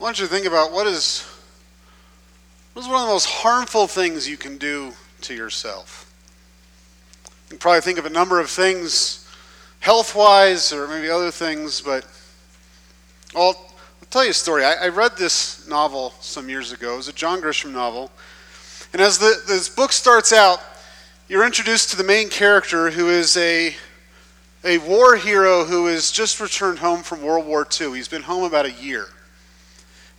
I 0.00 0.02
want 0.02 0.18
you 0.18 0.26
to 0.26 0.32
think 0.32 0.46
about 0.46 0.72
what 0.72 0.86
is, 0.86 1.26
what 2.72 2.80
is 2.80 2.88
one 2.88 3.02
of 3.02 3.06
the 3.06 3.12
most 3.12 3.26
harmful 3.26 3.86
things 3.86 4.26
you 4.26 4.38
can 4.38 4.56
do 4.56 4.94
to 5.20 5.34
yourself. 5.34 6.10
You 7.24 7.50
can 7.50 7.58
probably 7.58 7.82
think 7.82 7.98
of 7.98 8.06
a 8.06 8.10
number 8.10 8.40
of 8.40 8.48
things, 8.48 9.28
health 9.80 10.14
wise 10.14 10.72
or 10.72 10.88
maybe 10.88 11.10
other 11.10 11.30
things, 11.30 11.82
but 11.82 12.06
I'll, 13.36 13.48
I'll 13.48 14.08
tell 14.08 14.24
you 14.24 14.30
a 14.30 14.34
story. 14.34 14.64
I, 14.64 14.86
I, 14.86 14.88
read 14.88 15.18
this 15.18 15.68
novel 15.68 16.14
some 16.20 16.48
years 16.48 16.72
ago. 16.72 16.94
It 16.94 16.96
was 16.96 17.08
a 17.08 17.12
John 17.12 17.42
Grisham 17.42 17.72
novel. 17.72 18.10
And 18.94 19.02
as 19.02 19.18
the, 19.18 19.42
this 19.46 19.68
book 19.68 19.92
starts 19.92 20.32
out, 20.32 20.62
you're 21.28 21.44
introduced 21.44 21.90
to 21.90 21.96
the 21.96 22.04
main 22.04 22.30
character 22.30 22.90
who 22.90 23.10
is 23.10 23.36
a, 23.36 23.74
a 24.64 24.78
war 24.78 25.16
hero 25.16 25.64
who 25.64 25.88
has 25.88 26.10
just 26.10 26.40
returned 26.40 26.78
home 26.78 27.02
from 27.02 27.20
World 27.20 27.44
War 27.44 27.68
II. 27.78 27.96
He's 27.96 28.08
been 28.08 28.22
home 28.22 28.44
about 28.44 28.64
a 28.64 28.72
year. 28.72 29.06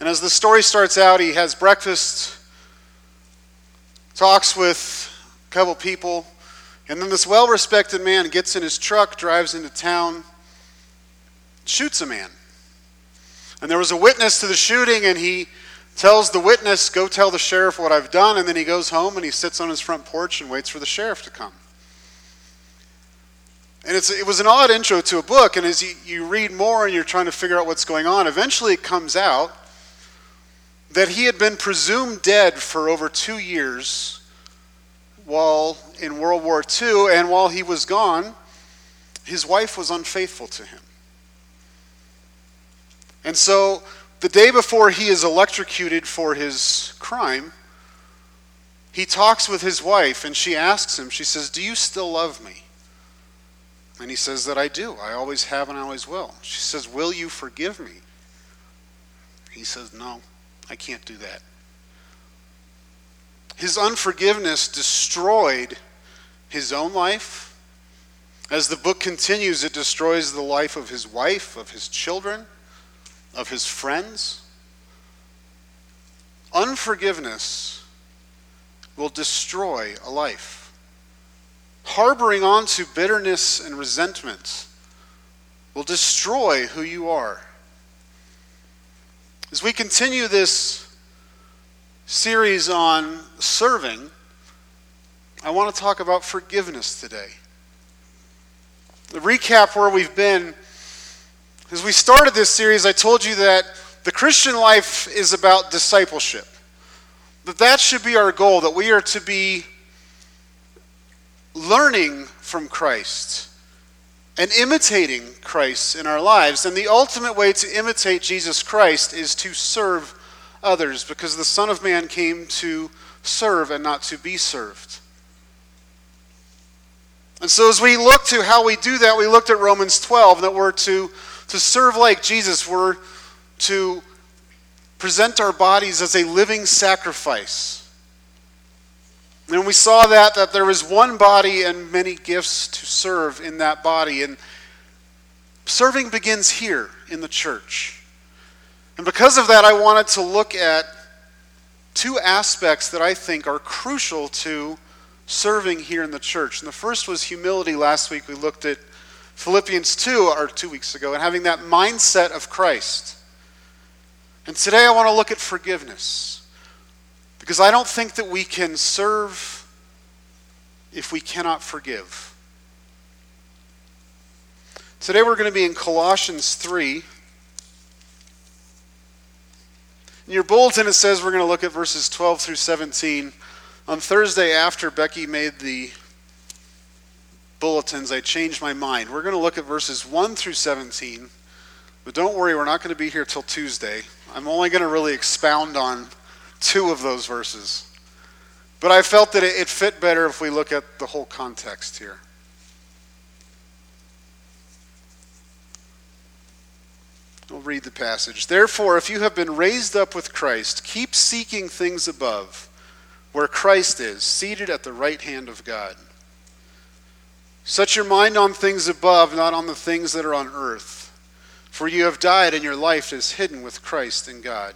And 0.02 0.10
as 0.10 0.20
the 0.20 0.32
story 0.32 0.64
starts 0.64 0.98
out, 0.98 1.20
he 1.20 1.34
has 1.34 1.54
breakfast, 1.54 2.36
talks 4.16 4.58
with 4.58 5.14
a 5.48 5.54
couple 5.54 5.76
people, 5.76 6.26
and 6.90 7.00
then 7.00 7.12
this 7.12 7.27
well 7.27 7.48
respected 7.48 8.02
man 8.02 8.30
gets 8.30 8.55
in 8.55 8.64
his 8.64 8.80
truck, 8.80 9.16
drives 9.16 9.54
into 9.54 9.70
town, 9.70 10.24
shoots 11.66 12.02
a 12.02 12.08
man. 12.08 12.32
And 13.62 13.70
there 13.70 13.77
was 13.77 13.91
a 13.91 13.96
witness 13.96 14.40
to 14.40 14.48
the 14.48 14.55
shooting, 14.55 15.05
and 15.05 15.20
he 15.20 15.46
tells 15.96 16.32
the 16.32 16.40
witness, 16.40 16.90
Go 16.90 17.08
tell 17.08 17.30
the 17.30 17.38
sheriff 17.38 17.77
what 17.77 17.91
I've 17.91 18.10
done. 18.10 18.40
And 18.40 18.48
then 18.48 18.55
he 18.55 18.63
goes 18.63 18.90
home 18.90 19.18
and 19.18 19.24
he 19.24 19.30
sits 19.30 19.62
on 19.62 19.70
his 19.70 19.80
front 19.80 20.05
porch 20.05 20.41
and 20.41 20.49
waits 20.49 20.68
for 20.68 20.80
the 20.80 20.86
sheriff 20.88 21.22
to 21.26 21.30
come. 21.30 21.54
And 23.86 23.96
it 23.96 24.26
was 24.26 24.40
an 24.40 24.48
odd 24.48 24.72
intro 24.72 24.99
to 25.02 25.20
a 25.20 25.24
book, 25.24 25.58
and 25.58 25.66
as 25.66 25.84
you, 25.84 25.94
you 26.04 26.26
read 26.26 26.52
more 26.52 26.88
and 26.88 26.96
you're 26.96 27.04
trying 27.04 27.26
to 27.26 27.32
figure 27.32 27.60
out 27.60 27.68
what's 27.68 27.85
going 27.85 28.07
on, 28.07 28.26
eventually 28.26 28.74
it 28.74 28.82
comes 28.82 29.16
out 29.16 29.55
that 30.94 31.10
he 31.10 31.26
had 31.26 31.38
been 31.38 31.58
presumed 31.58 32.22
dead 32.22 32.56
for 32.56 32.90
over 32.90 33.10
two 33.10 33.38
years 33.38 34.22
while 35.26 35.78
in 36.02 36.20
World 36.20 36.44
War 36.44 36.64
II, 36.82 37.08
and 37.12 37.30
while 37.30 37.48
he 37.48 37.64
was 37.64 37.86
gone, 37.86 38.34
his 39.24 39.46
wife 39.46 39.78
was 39.78 39.92
unfaithful 39.92 40.48
to 40.48 40.66
him. 40.66 40.80
And 43.24 43.38
so, 43.38 43.84
the 44.20 44.30
day 44.30 44.52
before 44.52 44.90
he 44.90 45.08
is 45.08 45.24
electrocuted 45.24 46.08
for 46.08 46.34
his 46.34 46.94
crime, 47.00 47.54
he 48.92 49.06
talks 49.06 49.48
with 49.48 49.62
his 49.62 49.82
wife, 49.82 50.26
and 50.26 50.36
she 50.36 50.56
asks 50.56 51.00
him, 51.00 51.10
She 51.10 51.24
says, 51.24 51.50
Do 51.50 51.62
you 51.62 51.76
still 51.76 52.12
love 52.12 52.44
me? 52.44 52.64
And 54.00 54.10
he 54.10 54.16
says 54.16 54.46
that 54.46 54.58
I 54.58 54.68
do. 54.68 54.96
I 55.02 55.14
always 55.14 55.46
have 55.46 55.70
and 55.70 55.78
I 55.78 55.82
always 55.82 56.08
will. 56.08 56.34
She 56.42 56.60
says, 56.60 56.92
Will 56.92 57.14
you 57.14 57.30
forgive 57.30 57.80
me? 57.80 57.92
He 59.52 59.64
says, 59.64 59.94
No. 59.94 60.22
I 60.72 60.76
can't 60.77 61.04
do 61.04 61.18
that. 61.18 61.41
His 63.58 63.77
unforgiveness 63.77 64.69
destroyed 64.69 65.78
his 66.47 66.72
own 66.72 66.94
life. 66.94 67.59
As 68.50 68.69
the 68.69 68.78
book 68.78 69.02
continues, 69.02 69.66
it 69.66 69.74
destroys 69.74 70.31
the 70.31 70.41
life 70.41 70.78
of 70.78 70.88
his 70.88 71.06
wife, 71.06 71.58
of 71.58 71.72
his 71.72 71.90
children, 71.90 72.46
of 73.36 73.50
his 73.50 73.66
friends. 73.68 74.44
Unforgiveness 76.53 77.84
will 78.96 79.09
destroy 79.09 79.96
a 80.06 80.09
life. 80.09 80.72
Harboring 81.84 82.46
onto 82.46 82.85
bitterness 82.96 83.59
and 83.59 83.75
resentment 83.75 84.68
will 85.74 85.84
destroy 85.84 86.68
who 86.68 86.81
you 86.81 87.09
are. 87.09 87.41
As 89.52 89.62
we 89.62 89.74
continue 89.74 90.30
this 90.30 90.96
series 92.06 92.69
on 92.69 93.19
serving, 93.38 94.09
I 95.44 95.50
want 95.50 95.75
to 95.75 95.81
talk 95.81 96.00
about 96.00 96.23
forgiveness 96.23 97.01
today. 97.01 97.28
The 99.09 99.19
recap 99.19 99.75
where 99.75 99.89
we've 99.89 100.16
been, 100.16 100.53
as 101.69 101.84
we 101.84 101.91
started 101.91 102.34
this 102.34 102.50
series, 102.50 102.85
I 102.85 102.94
told 102.94 103.25
you 103.25 103.35
that 103.35 103.66
the 104.06 104.12
Christian 104.13 104.56
life 104.56 105.09
is 105.13 105.34
about 105.34 105.69
discipleship. 105.69 106.47
That 107.44 107.57
that 107.57 107.81
should 107.81 108.06
be 108.06 108.16
our 108.16 108.31
goal, 108.31 108.62
that 108.62 108.73
we 108.73 108.94
are 108.94 109.01
to 109.01 109.19
be 109.19 109.66
learning 111.53 112.23
from 112.23 112.69
Christ 112.69 113.50
and 114.38 114.52
imitating 114.53 115.24
Christ 115.44 115.96
in 115.96 116.08
our 116.08 116.22
lives. 116.22 116.66
And 116.66 116.75
the 116.75 116.88
ultimate 116.88 117.36
way 117.36 117.53
to 117.53 117.78
imitate 117.78 118.22
Jesus 118.22 118.64
Christ 118.64 119.14
is 119.14 119.36
to 119.36 119.53
serve 119.53 120.14
others 120.64 121.03
because 121.03 121.36
the 121.36 121.46
Son 121.46 121.69
of 121.69 121.84
Man 121.84 122.08
came 122.08 122.46
to 122.47 122.90
serve 123.24 123.72
and 123.72 123.84
not 123.84 124.02
to 124.03 124.18
be 124.18 124.38
served. 124.38 125.00
And 127.42 127.50
so, 127.50 127.69
as 127.69 127.81
we 127.81 127.97
look 127.97 128.24
to 128.25 128.44
how 128.44 128.64
we 128.64 128.75
do 128.75 129.00
that, 129.00 129.18
we 129.18 129.25
looked 129.25 129.50
at 129.50 129.58
Romans 129.58 130.00
12 130.00 130.42
that 130.42 130.53
we're 130.53 130.72
to, 130.72 131.09
to 131.48 131.59
serve 131.59 131.98
like 131.98 132.22
Jesus. 132.22 132.68
We're 132.68 132.98
to 133.59 134.03
present 135.00 135.40
our 135.40 135.52
bodies 135.52 136.03
as 136.03 136.16
a 136.16 136.24
living 136.24 136.68
sacrifice 136.68 137.81
and 139.53 139.66
we 139.66 139.73
saw 139.73 140.07
that, 140.07 140.35
that 140.35 140.53
there 140.53 140.69
is 140.69 140.84
one 140.84 141.17
body 141.17 141.63
and 141.63 141.91
many 141.91 142.16
gifts 142.16 142.67
to 142.69 142.85
serve 142.85 143.41
in 143.41 143.57
that 143.57 143.84
body. 143.84 144.23
And 144.23 144.38
serving 145.66 146.09
begins 146.09 146.50
here 146.50 146.89
in 147.09 147.22
the 147.22 147.28
church. 147.28 148.03
And 148.97 149.06
because 149.06 149.38
of 149.38 149.47
that, 149.47 149.66
I 149.66 149.73
wanted 149.73 150.07
to 150.09 150.22
look 150.22 150.56
at 150.56 150.85
two 151.94 152.19
aspects 152.19 152.89
that 152.89 153.01
I 153.01 153.13
think 153.13 153.47
are 153.47 153.59
crucial 153.59 154.28
to 154.29 154.78
serving 155.25 155.79
here 155.79 156.03
in 156.03 156.12
the 156.12 156.19
church. 156.19 156.62
And 156.62 156.68
the 156.68 156.73
first 156.73 157.07
was 157.07 157.23
humility. 157.23 157.75
Last 157.75 158.12
week 158.12 158.28
we 158.28 158.35
looked 158.35 158.66
at 158.66 158.78
Philippians 159.35 159.95
2, 159.95 160.33
or 160.38 160.47
two 160.47 160.69
weeks 160.69 160.94
ago, 160.94 161.13
and 161.13 161.22
having 161.22 161.44
that 161.44 161.59
mindset 161.59 162.31
of 162.31 162.50
Christ. 162.50 163.18
And 164.45 164.56
today 164.56 164.85
I 164.85 164.91
want 164.91 165.07
to 165.07 165.13
look 165.13 165.31
at 165.31 165.38
forgiveness. 165.38 166.41
Because 167.41 167.59
I 167.59 167.72
don't 167.72 167.88
think 167.88 168.13
that 168.13 168.28
we 168.28 168.44
can 168.44 168.78
serve 168.78 169.68
if 170.94 171.12
we 171.12 171.19
cannot 171.19 171.62
forgive. 171.62 172.35
Today 175.00 175.24
we're 175.24 175.35
going 175.35 175.50
to 175.50 175.53
be 175.53 175.66
in 175.66 175.74
Colossians 175.74 176.53
3. 176.53 177.01
In 180.28 180.34
your 180.34 180.44
bulletin, 180.44 180.85
it 180.85 180.94
says 180.94 181.24
we're 181.24 181.31
going 181.31 181.44
to 181.44 181.47
look 181.47 181.63
at 181.63 181.72
verses 181.72 182.07
12 182.07 182.40
through 182.40 182.56
17. 182.56 183.34
On 183.88 184.00
Thursday, 184.00 184.53
after 184.53 184.91
Becky 184.91 185.25
made 185.25 185.57
the 185.57 185.90
bulletins, 187.59 188.12
I 188.12 188.22
changed 188.22 188.62
my 188.62 188.74
mind. 188.74 189.09
We're 189.09 189.24
going 189.24 189.34
to 189.34 189.41
look 189.41 189.57
at 189.57 189.66
verses 189.66 190.06
1 190.06 190.35
through 190.35 190.53
17. 190.53 191.28
But 192.06 192.13
don't 192.13 192.35
worry, 192.35 192.53
we're 192.53 192.66
not 192.66 192.84
going 192.84 192.94
to 192.94 193.00
be 193.00 193.09
here 193.09 193.25
till 193.25 193.41
Tuesday. 193.41 194.03
I'm 194.35 194.47
only 194.47 194.69
going 194.69 194.84
to 194.84 194.88
really 194.88 195.16
expound 195.16 195.75
on 195.75 196.07
two 196.61 196.91
of 196.91 197.01
those 197.01 197.25
verses. 197.25 197.88
But 198.79 198.91
I 198.91 199.01
felt 199.01 199.33
that 199.33 199.44
it 199.44 199.67
fit 199.67 199.99
better 199.99 200.25
if 200.25 200.39
we 200.39 200.49
look 200.49 200.72
at 200.72 200.99
the 200.99 201.07
whole 201.07 201.25
context 201.25 201.99
here. 201.99 202.19
I'll 207.51 207.59
read 207.59 207.83
the 207.83 207.91
passage. 207.91 208.47
Therefore, 208.47 208.97
if 208.97 209.09
you 209.09 209.19
have 209.19 209.35
been 209.35 209.55
raised 209.55 209.95
up 209.95 210.16
with 210.16 210.33
Christ, 210.33 210.83
keep 210.85 211.13
seeking 211.13 211.67
things 211.67 212.07
above, 212.07 212.69
where 213.33 213.47
Christ 213.47 214.00
is, 214.00 214.23
seated 214.23 214.69
at 214.69 214.83
the 214.83 214.94
right 214.94 215.21
hand 215.21 215.50
of 215.50 215.63
God. 215.66 215.95
Set 217.63 217.95
your 217.95 218.05
mind 218.05 218.38
on 218.38 218.53
things 218.53 218.88
above, 218.88 219.35
not 219.35 219.53
on 219.53 219.68
the 219.68 219.75
things 219.75 220.13
that 220.13 220.25
are 220.25 220.33
on 220.33 220.47
earth. 220.47 221.09
For 221.69 221.88
you 221.88 222.06
have 222.06 222.19
died, 222.19 222.53
and 222.53 222.63
your 222.63 222.75
life 222.75 223.13
is 223.13 223.33
hidden 223.33 223.62
with 223.62 223.83
Christ 223.83 224.27
in 224.27 224.41
God. 224.41 224.74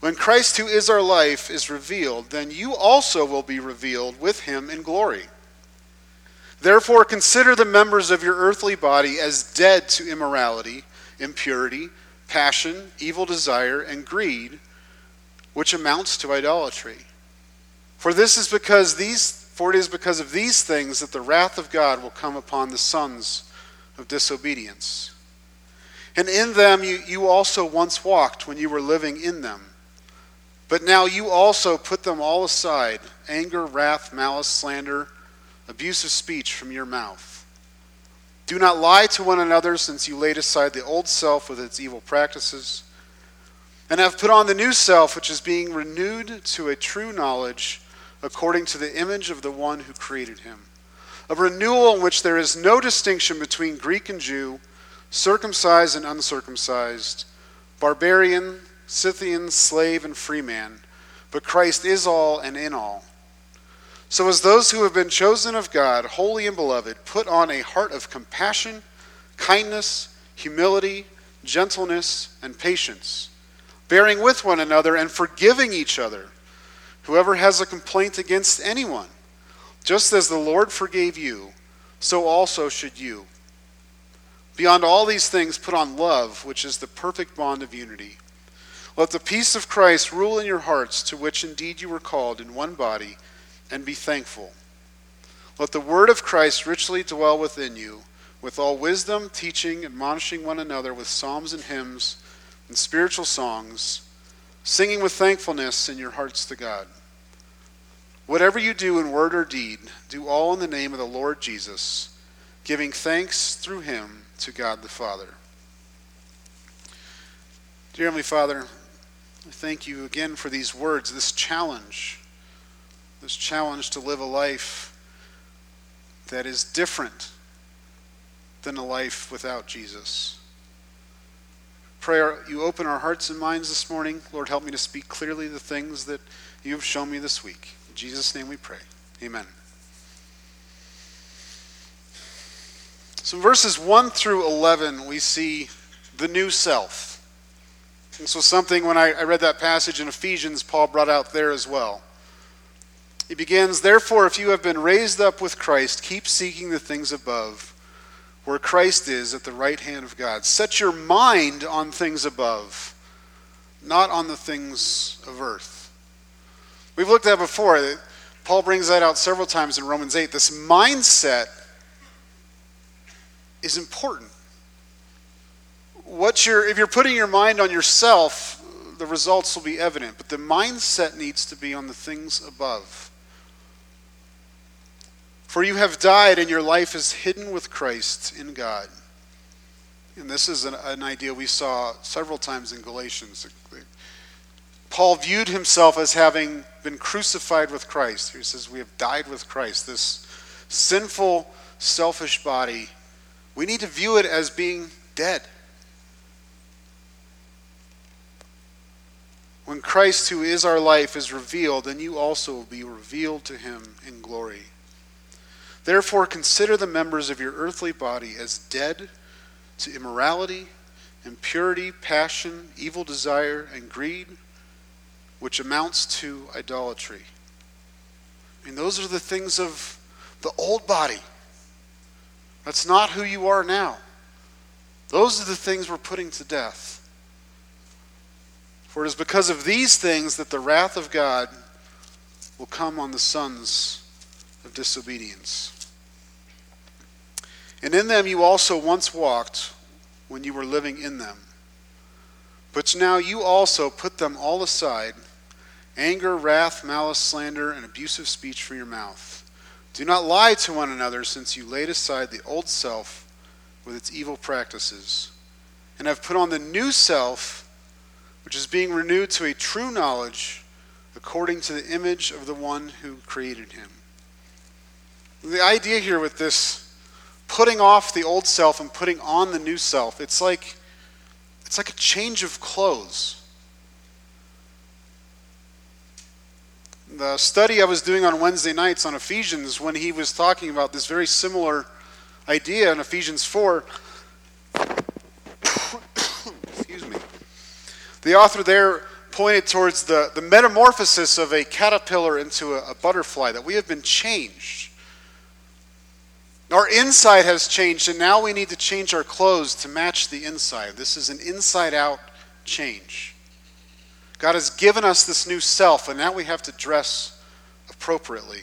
When 0.00 0.14
Christ, 0.14 0.56
who 0.56 0.66
is 0.66 0.88
our 0.88 1.02
life, 1.02 1.50
is 1.50 1.70
revealed, 1.70 2.30
then 2.30 2.50
you 2.50 2.74
also 2.74 3.24
will 3.24 3.42
be 3.42 3.60
revealed 3.60 4.18
with 4.18 4.40
him 4.40 4.70
in 4.70 4.82
glory. 4.82 5.24
Therefore, 6.60 7.04
consider 7.04 7.54
the 7.54 7.64
members 7.64 8.10
of 8.10 8.22
your 8.22 8.36
earthly 8.36 8.74
body 8.74 9.18
as 9.20 9.52
dead 9.54 9.88
to 9.90 10.10
immorality, 10.10 10.84
impurity, 11.18 11.88
passion, 12.28 12.90
evil 12.98 13.26
desire, 13.26 13.80
and 13.80 14.06
greed, 14.06 14.58
which 15.52 15.74
amounts 15.74 16.16
to 16.18 16.32
idolatry. 16.32 16.98
For 17.98 18.14
this 18.14 18.38
is 18.38 18.48
because 18.48 18.96
these 18.96 19.40
for 19.60 19.74
it 19.74 19.76
is 19.76 19.88
because 19.88 20.20
of 20.20 20.32
these 20.32 20.62
things 20.62 21.00
that 21.00 21.12
the 21.12 21.20
wrath 21.20 21.58
of 21.58 21.68
God 21.68 22.02
will 22.02 22.08
come 22.08 22.34
upon 22.34 22.70
the 22.70 22.78
sons 22.78 23.44
of 23.98 24.08
disobedience. 24.08 25.10
And 26.16 26.30
in 26.30 26.54
them 26.54 26.82
you, 26.82 27.00
you 27.06 27.26
also 27.26 27.66
once 27.66 28.02
walked 28.02 28.48
when 28.48 28.56
you 28.56 28.70
were 28.70 28.80
living 28.80 29.20
in 29.20 29.42
them. 29.42 29.69
But 30.70 30.84
now 30.84 31.04
you 31.04 31.28
also 31.28 31.76
put 31.76 32.04
them 32.04 32.20
all 32.20 32.44
aside 32.44 33.00
anger, 33.28 33.66
wrath, 33.66 34.14
malice, 34.14 34.46
slander, 34.46 35.08
abusive 35.68 36.12
speech 36.12 36.54
from 36.54 36.72
your 36.72 36.86
mouth. 36.86 37.44
Do 38.46 38.58
not 38.58 38.78
lie 38.78 39.06
to 39.08 39.24
one 39.24 39.40
another, 39.40 39.76
since 39.76 40.08
you 40.08 40.16
laid 40.16 40.38
aside 40.38 40.72
the 40.72 40.84
old 40.84 41.08
self 41.08 41.50
with 41.50 41.60
its 41.60 41.80
evil 41.80 42.00
practices, 42.00 42.84
and 43.90 43.98
have 43.98 44.18
put 44.18 44.30
on 44.30 44.46
the 44.46 44.54
new 44.54 44.72
self, 44.72 45.16
which 45.16 45.28
is 45.28 45.40
being 45.40 45.72
renewed 45.72 46.44
to 46.44 46.68
a 46.68 46.76
true 46.76 47.12
knowledge 47.12 47.82
according 48.22 48.64
to 48.66 48.78
the 48.78 48.96
image 48.96 49.30
of 49.30 49.42
the 49.42 49.50
one 49.50 49.80
who 49.80 49.92
created 49.92 50.40
him. 50.40 50.60
A 51.28 51.34
renewal 51.34 51.96
in 51.96 52.02
which 52.02 52.22
there 52.22 52.38
is 52.38 52.56
no 52.56 52.80
distinction 52.80 53.40
between 53.40 53.76
Greek 53.76 54.08
and 54.08 54.20
Jew, 54.20 54.60
circumcised 55.10 55.96
and 55.96 56.04
uncircumcised, 56.04 57.24
barbarian, 57.80 58.60
Scythian, 58.90 59.50
slave, 59.50 60.04
and 60.04 60.16
free 60.16 60.42
man, 60.42 60.80
but 61.30 61.44
Christ 61.44 61.84
is 61.84 62.06
all 62.06 62.40
and 62.40 62.56
in 62.56 62.74
all. 62.74 63.04
So, 64.08 64.28
as 64.28 64.40
those 64.40 64.70
who 64.72 64.82
have 64.82 64.92
been 64.92 65.08
chosen 65.08 65.54
of 65.54 65.70
God, 65.70 66.04
holy 66.04 66.46
and 66.46 66.56
beloved, 66.56 67.04
put 67.04 67.28
on 67.28 67.50
a 67.50 67.60
heart 67.60 67.92
of 67.92 68.10
compassion, 68.10 68.82
kindness, 69.36 70.14
humility, 70.34 71.06
gentleness, 71.44 72.36
and 72.42 72.58
patience 72.58 73.30
bearing 73.90 74.22
with 74.22 74.44
one 74.44 74.60
another 74.60 74.96
and 74.96 75.10
forgiving 75.10 75.72
each 75.72 75.98
other. 75.98 76.28
Whoever 77.02 77.34
has 77.34 77.60
a 77.60 77.66
complaint 77.66 78.18
against 78.18 78.64
anyone, 78.64 79.08
just 79.84 80.12
as 80.12 80.28
the 80.28 80.38
Lord 80.38 80.70
forgave 80.70 81.18
you, 81.18 81.50
so 81.98 82.24
also 82.24 82.68
should 82.68 82.98
you. 82.98 83.26
Beyond 84.56 84.84
all 84.84 85.06
these 85.06 85.28
things, 85.28 85.58
put 85.58 85.74
on 85.74 85.96
love, 85.96 86.44
which 86.44 86.64
is 86.64 86.78
the 86.78 86.86
perfect 86.86 87.36
bond 87.36 87.64
of 87.64 87.74
unity. 87.74 88.16
Let 89.00 89.12
the 89.12 89.18
peace 89.18 89.54
of 89.54 89.66
Christ 89.66 90.12
rule 90.12 90.38
in 90.38 90.44
your 90.44 90.58
hearts, 90.58 91.02
to 91.04 91.16
which 91.16 91.42
indeed 91.42 91.80
you 91.80 91.88
were 91.88 92.00
called 92.00 92.38
in 92.38 92.54
one 92.54 92.74
body, 92.74 93.16
and 93.70 93.82
be 93.82 93.94
thankful. 93.94 94.52
Let 95.58 95.72
the 95.72 95.80
word 95.80 96.10
of 96.10 96.22
Christ 96.22 96.66
richly 96.66 97.02
dwell 97.02 97.38
within 97.38 97.76
you, 97.76 98.02
with 98.42 98.58
all 98.58 98.76
wisdom, 98.76 99.30
teaching, 99.32 99.86
admonishing 99.86 100.44
one 100.44 100.58
another 100.58 100.92
with 100.92 101.06
psalms 101.06 101.54
and 101.54 101.62
hymns 101.62 102.22
and 102.68 102.76
spiritual 102.76 103.24
songs, 103.24 104.06
singing 104.64 105.02
with 105.02 105.12
thankfulness 105.12 105.88
in 105.88 105.96
your 105.96 106.10
hearts 106.10 106.44
to 106.44 106.54
God. 106.54 106.86
Whatever 108.26 108.58
you 108.58 108.74
do 108.74 108.98
in 108.98 109.12
word 109.12 109.34
or 109.34 109.46
deed, 109.46 109.78
do 110.10 110.28
all 110.28 110.52
in 110.52 110.60
the 110.60 110.66
name 110.66 110.92
of 110.92 110.98
the 110.98 111.06
Lord 111.06 111.40
Jesus, 111.40 112.14
giving 112.64 112.92
thanks 112.92 113.54
through 113.54 113.80
him 113.80 114.26
to 114.40 114.52
God 114.52 114.82
the 114.82 114.88
Father. 114.88 115.36
Dear 117.94 118.04
Heavenly 118.04 118.22
Father, 118.22 118.66
Thank 119.52 119.86
you 119.86 120.04
again 120.04 120.36
for 120.36 120.48
these 120.48 120.74
words, 120.74 121.12
this 121.12 121.32
challenge, 121.32 122.20
this 123.20 123.36
challenge 123.36 123.90
to 123.90 124.00
live 124.00 124.20
a 124.20 124.24
life 124.24 124.96
that 126.28 126.46
is 126.46 126.64
different 126.64 127.30
than 128.62 128.76
a 128.76 128.84
life 128.84 129.30
without 129.32 129.66
Jesus. 129.66 130.38
Prayer, 132.00 132.38
you 132.48 132.62
open 132.62 132.86
our 132.86 133.00
hearts 133.00 133.28
and 133.28 133.38
minds 133.38 133.68
this 133.68 133.90
morning. 133.90 134.22
Lord, 134.32 134.48
help 134.48 134.64
me 134.64 134.70
to 134.70 134.78
speak 134.78 135.08
clearly 135.08 135.48
the 135.48 135.58
things 135.58 136.06
that 136.06 136.20
you 136.62 136.72
have 136.72 136.84
shown 136.84 137.10
me 137.10 137.18
this 137.18 137.44
week. 137.44 137.70
In 137.88 137.94
Jesus' 137.94 138.34
name 138.34 138.48
we 138.48 138.56
pray. 138.56 138.78
Amen. 139.22 139.44
So, 143.22 143.38
verses 143.38 143.78
1 143.78 144.10
through 144.10 144.46
11, 144.46 145.06
we 145.06 145.18
see 145.18 145.68
the 146.16 146.28
new 146.28 146.48
self. 146.48 147.09
And 148.20 148.28
so, 148.28 148.40
something 148.40 148.84
when 148.84 148.98
I, 148.98 149.12
I 149.12 149.22
read 149.22 149.40
that 149.40 149.58
passage 149.58 149.98
in 149.98 150.06
Ephesians, 150.06 150.62
Paul 150.62 150.88
brought 150.88 151.08
out 151.08 151.32
there 151.32 151.50
as 151.50 151.66
well. 151.66 152.02
He 153.28 153.34
begins, 153.34 153.80
Therefore, 153.80 154.26
if 154.26 154.38
you 154.38 154.50
have 154.50 154.62
been 154.62 154.78
raised 154.78 155.22
up 155.22 155.40
with 155.40 155.58
Christ, 155.58 156.02
keep 156.02 156.28
seeking 156.28 156.68
the 156.68 156.78
things 156.78 157.12
above 157.12 157.74
where 158.44 158.58
Christ 158.58 159.08
is 159.08 159.32
at 159.32 159.44
the 159.44 159.52
right 159.52 159.80
hand 159.80 160.04
of 160.04 160.18
God. 160.18 160.44
Set 160.44 160.80
your 160.80 160.92
mind 160.92 161.64
on 161.64 161.92
things 161.92 162.26
above, 162.26 162.94
not 163.82 164.10
on 164.10 164.28
the 164.28 164.36
things 164.36 165.22
of 165.26 165.40
earth. 165.40 165.90
We've 166.96 167.08
looked 167.08 167.26
at 167.26 167.38
before. 167.38 167.80
Paul 168.44 168.60
brings 168.60 168.88
that 168.88 169.02
out 169.02 169.16
several 169.16 169.46
times 169.46 169.78
in 169.78 169.84
Romans 169.84 170.14
8. 170.14 170.30
This 170.30 170.50
mindset 170.50 171.46
is 173.62 173.78
important. 173.78 174.30
What 176.10 176.44
you're, 176.44 176.68
if 176.68 176.76
you're 176.76 176.88
putting 176.88 177.14
your 177.14 177.28
mind 177.28 177.60
on 177.60 177.70
yourself, 177.70 178.60
the 178.98 179.06
results 179.06 179.54
will 179.54 179.62
be 179.62 179.78
evident. 179.78 180.16
But 180.16 180.28
the 180.28 180.38
mindset 180.38 181.16
needs 181.16 181.46
to 181.46 181.56
be 181.56 181.72
on 181.72 181.86
the 181.86 181.94
things 181.94 182.44
above. 182.44 183.12
For 185.46 185.62
you 185.62 185.76
have 185.76 186.00
died, 186.00 186.40
and 186.40 186.50
your 186.50 186.62
life 186.62 186.96
is 186.96 187.12
hidden 187.12 187.52
with 187.52 187.70
Christ 187.70 188.36
in 188.36 188.54
God. 188.54 188.88
And 190.16 190.28
this 190.28 190.48
is 190.48 190.64
an, 190.64 190.74
an 190.82 191.04
idea 191.04 191.32
we 191.32 191.46
saw 191.46 191.92
several 192.02 192.38
times 192.38 192.72
in 192.72 192.82
Galatians. 192.82 193.46
Paul 194.90 195.14
viewed 195.14 195.48
himself 195.48 195.96
as 195.96 196.14
having 196.14 196.64
been 196.82 196.98
crucified 196.98 197.70
with 197.70 197.86
Christ. 197.86 198.34
He 198.34 198.42
says, 198.42 198.68
We 198.68 198.80
have 198.80 198.98
died 198.98 199.28
with 199.28 199.48
Christ. 199.48 199.86
This 199.86 200.26
sinful, 200.68 201.48
selfish 201.78 202.42
body, 202.42 202.88
we 203.54 203.64
need 203.64 203.78
to 203.80 203.86
view 203.86 204.16
it 204.16 204.26
as 204.26 204.50
being 204.50 204.90
dead. 205.14 205.42
When 209.70 209.80
Christ, 209.80 210.30
who 210.30 210.42
is 210.42 210.64
our 210.64 210.80
life, 210.80 211.14
is 211.14 211.32
revealed, 211.32 211.84
then 211.84 212.00
you 212.00 212.18
also 212.18 212.52
will 212.52 212.64
be 212.64 212.82
revealed 212.82 213.44
to 213.44 213.56
him 213.56 213.94
in 214.04 214.20
glory. 214.20 214.64
Therefore, 215.84 216.26
consider 216.26 216.76
the 216.76 216.88
members 216.88 217.30
of 217.30 217.38
your 217.38 217.52
earthly 217.52 217.92
body 217.92 218.34
as 218.36 218.58
dead 218.58 219.08
to 219.78 219.94
immorality, 219.94 220.66
impurity, 221.24 221.92
passion, 221.92 222.70
evil 222.76 223.04
desire, 223.04 223.68
and 223.72 223.88
greed, 223.88 224.26
which 225.38 225.60
amounts 225.60 226.04
to 226.18 226.48
idolatry. 226.56 227.22
I 228.60 228.66
mean, 228.66 228.74
those 228.74 228.98
are 228.98 229.06
the 229.06 229.20
things 229.20 229.60
of 229.60 230.00
the 230.42 230.50
old 230.58 230.84
body. 230.88 231.20
That's 232.64 232.88
not 232.88 233.10
who 233.10 233.22
you 233.22 233.46
are 233.46 233.62
now. 233.62 233.98
Those 235.10 235.40
are 235.40 235.44
the 235.44 235.54
things 235.54 235.88
we're 235.88 235.96
putting 235.96 236.30
to 236.32 236.42
death. 236.42 236.99
For 238.90 239.04
it 239.04 239.06
is 239.06 239.14
because 239.14 239.50
of 239.50 239.62
these 239.62 239.96
things 239.96 240.36
that 240.36 240.50
the 240.50 240.58
wrath 240.58 240.96
of 240.96 241.12
God 241.12 241.48
will 242.58 242.66
come 242.66 242.98
on 242.98 243.12
the 243.12 243.20
sons 243.20 244.02
of 244.64 244.74
disobedience. 244.74 245.86
And 247.84 247.94
in 247.94 248.08
them 248.08 248.26
you 248.26 248.42
also 248.42 248.76
once 248.76 249.14
walked 249.14 249.72
when 250.26 250.42
you 250.42 250.52
were 250.52 250.64
living 250.64 251.00
in 251.00 251.18
them. 251.18 251.38
But 252.72 252.96
now 252.98 253.18
you 253.18 253.42
also 253.42 253.90
put 253.90 254.18
them 254.18 254.36
all 254.36 254.60
aside 254.60 255.14
anger, 255.96 256.36
wrath, 256.36 256.82
malice, 256.84 257.18
slander, 257.18 257.70
and 257.70 257.84
abusive 257.84 258.26
speech 258.26 258.64
from 258.64 258.76
your 258.76 258.86
mouth. 258.86 259.48
Do 259.92 260.04
not 260.04 260.24
lie 260.24 260.54
to 260.54 260.72
one 260.72 260.90
another, 260.90 261.22
since 261.22 261.56
you 261.56 261.64
laid 261.64 261.90
aside 261.90 262.32
the 262.32 262.42
old 262.44 262.68
self 262.68 263.24
with 263.84 263.94
its 263.94 264.12
evil 264.12 264.36
practices, 264.36 265.30
and 265.96 266.08
have 266.08 266.24
put 266.24 266.36
on 266.36 266.50
the 266.50 266.58
new 266.58 266.90
self, 266.90 267.69
which 268.44 268.56
is 268.56 268.66
being 268.66 268.92
renewed 268.92 269.30
to 269.30 269.44
a 269.44 269.54
true 269.54 269.90
knowledge 269.90 270.64
according 271.16 271.60
to 271.60 271.72
the 271.72 271.92
image 271.92 272.30
of 272.30 272.46
the 272.46 272.54
one 272.54 272.88
who 273.02 273.16
created 273.26 273.72
him. 273.72 273.88
The 275.42 275.62
idea 275.62 275.98
here 275.98 276.20
with 276.20 276.38
this 276.38 276.94
putting 277.48 277.80
off 277.80 278.14
the 278.14 278.22
old 278.22 278.46
self 278.46 278.80
and 278.80 278.92
putting 278.92 279.18
on 279.20 279.52
the 279.52 279.58
new 279.58 279.76
self, 279.76 280.20
it's 280.20 280.40
like 280.40 280.76
it's 281.66 281.78
like 281.78 281.88
a 281.88 281.94
change 281.94 282.42
of 282.42 282.60
clothes. 282.60 283.40
The 287.16 287.36
study 287.36 287.82
I 287.82 287.84
was 287.84 288.02
doing 288.02 288.24
on 288.24 288.40
Wednesday 288.40 288.72
nights 288.72 289.04
on 289.04 289.14
Ephesians, 289.14 289.80
when 289.80 289.94
he 289.94 290.12
was 290.12 290.32
talking 290.32 290.70
about 290.70 290.92
this 290.92 291.06
very 291.06 291.26
similar 291.26 291.86
idea 292.48 292.92
in 292.92 293.00
Ephesians 293.00 293.44
4, 293.44 293.84
excuse 296.66 297.06
me, 297.06 297.16
the 298.22 298.34
author 298.34 298.62
there 298.62 299.02
pointed 299.30 299.66
towards 299.66 300.04
the, 300.04 300.30
the 300.34 300.42
metamorphosis 300.42 301.38
of 301.38 301.52
a 301.52 301.64
caterpillar 301.64 302.38
into 302.38 302.74
a, 302.74 302.90
a 302.90 302.94
butterfly, 302.94 303.52
that 303.52 303.64
we 303.64 303.74
have 303.74 303.86
been 303.86 304.02
changed. 304.02 304.90
Our 306.70 306.88
inside 306.88 307.44
has 307.44 307.66
changed, 307.66 308.08
and 308.08 308.18
now 308.18 308.42
we 308.42 308.52
need 308.52 308.68
to 308.68 308.76
change 308.76 309.12
our 309.12 309.24
clothes 309.24 309.74
to 309.76 309.88
match 309.88 310.28
the 310.28 310.44
inside. 310.44 310.92
This 310.96 311.16
is 311.16 311.28
an 311.28 311.38
inside 311.40 311.94
out 311.94 312.20
change. 312.64 313.34
God 314.38 314.54
has 314.54 314.70
given 314.70 315.04
us 315.04 315.26
this 315.26 315.46
new 315.46 315.60
self, 315.60 316.08
and 316.08 316.16
now 316.16 316.32
we 316.32 316.44
have 316.44 316.62
to 316.62 316.72
dress 316.72 317.42
appropriately. 317.90 318.60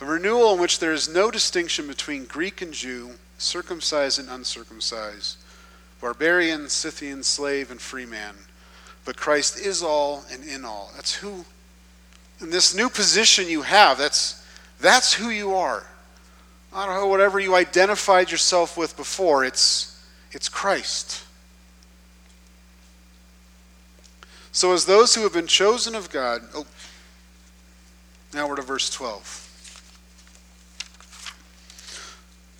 A 0.00 0.04
renewal 0.04 0.52
in 0.54 0.60
which 0.60 0.78
there 0.78 0.92
is 0.92 1.08
no 1.08 1.30
distinction 1.30 1.88
between 1.88 2.24
Greek 2.26 2.62
and 2.62 2.72
Jew, 2.72 3.12
circumcised 3.38 4.18
and 4.18 4.28
uncircumcised, 4.28 5.38
barbarian, 6.00 6.68
Scythian, 6.68 7.22
slave, 7.22 7.70
and 7.70 7.80
free 7.80 8.06
man. 8.06 8.34
But 9.04 9.16
Christ 9.16 9.58
is 9.58 9.82
all 9.82 10.24
and 10.30 10.44
in 10.44 10.64
all. 10.64 10.92
That's 10.94 11.14
who 11.14 11.44
in 12.40 12.50
this 12.50 12.74
new 12.74 12.88
position 12.88 13.48
you 13.48 13.62
have, 13.62 13.98
that's, 13.98 14.44
that's 14.80 15.12
who 15.12 15.30
you 15.30 15.54
are. 15.54 15.84
I 16.72 16.86
don't 16.86 16.94
know, 16.94 17.06
whatever 17.06 17.40
you 17.40 17.54
identified 17.54 18.30
yourself 18.30 18.76
with 18.76 18.96
before, 18.96 19.44
it's, 19.44 20.00
It's 20.32 20.48
Christ. 20.48 21.24
So, 24.52 24.72
as 24.72 24.84
those 24.84 25.14
who 25.14 25.22
have 25.22 25.32
been 25.32 25.46
chosen 25.46 25.94
of 25.94 26.10
God, 26.10 26.42
oh, 26.54 26.66
now 28.34 28.48
we're 28.48 28.56
to 28.56 28.62
verse 28.62 28.90
12. 28.90 29.47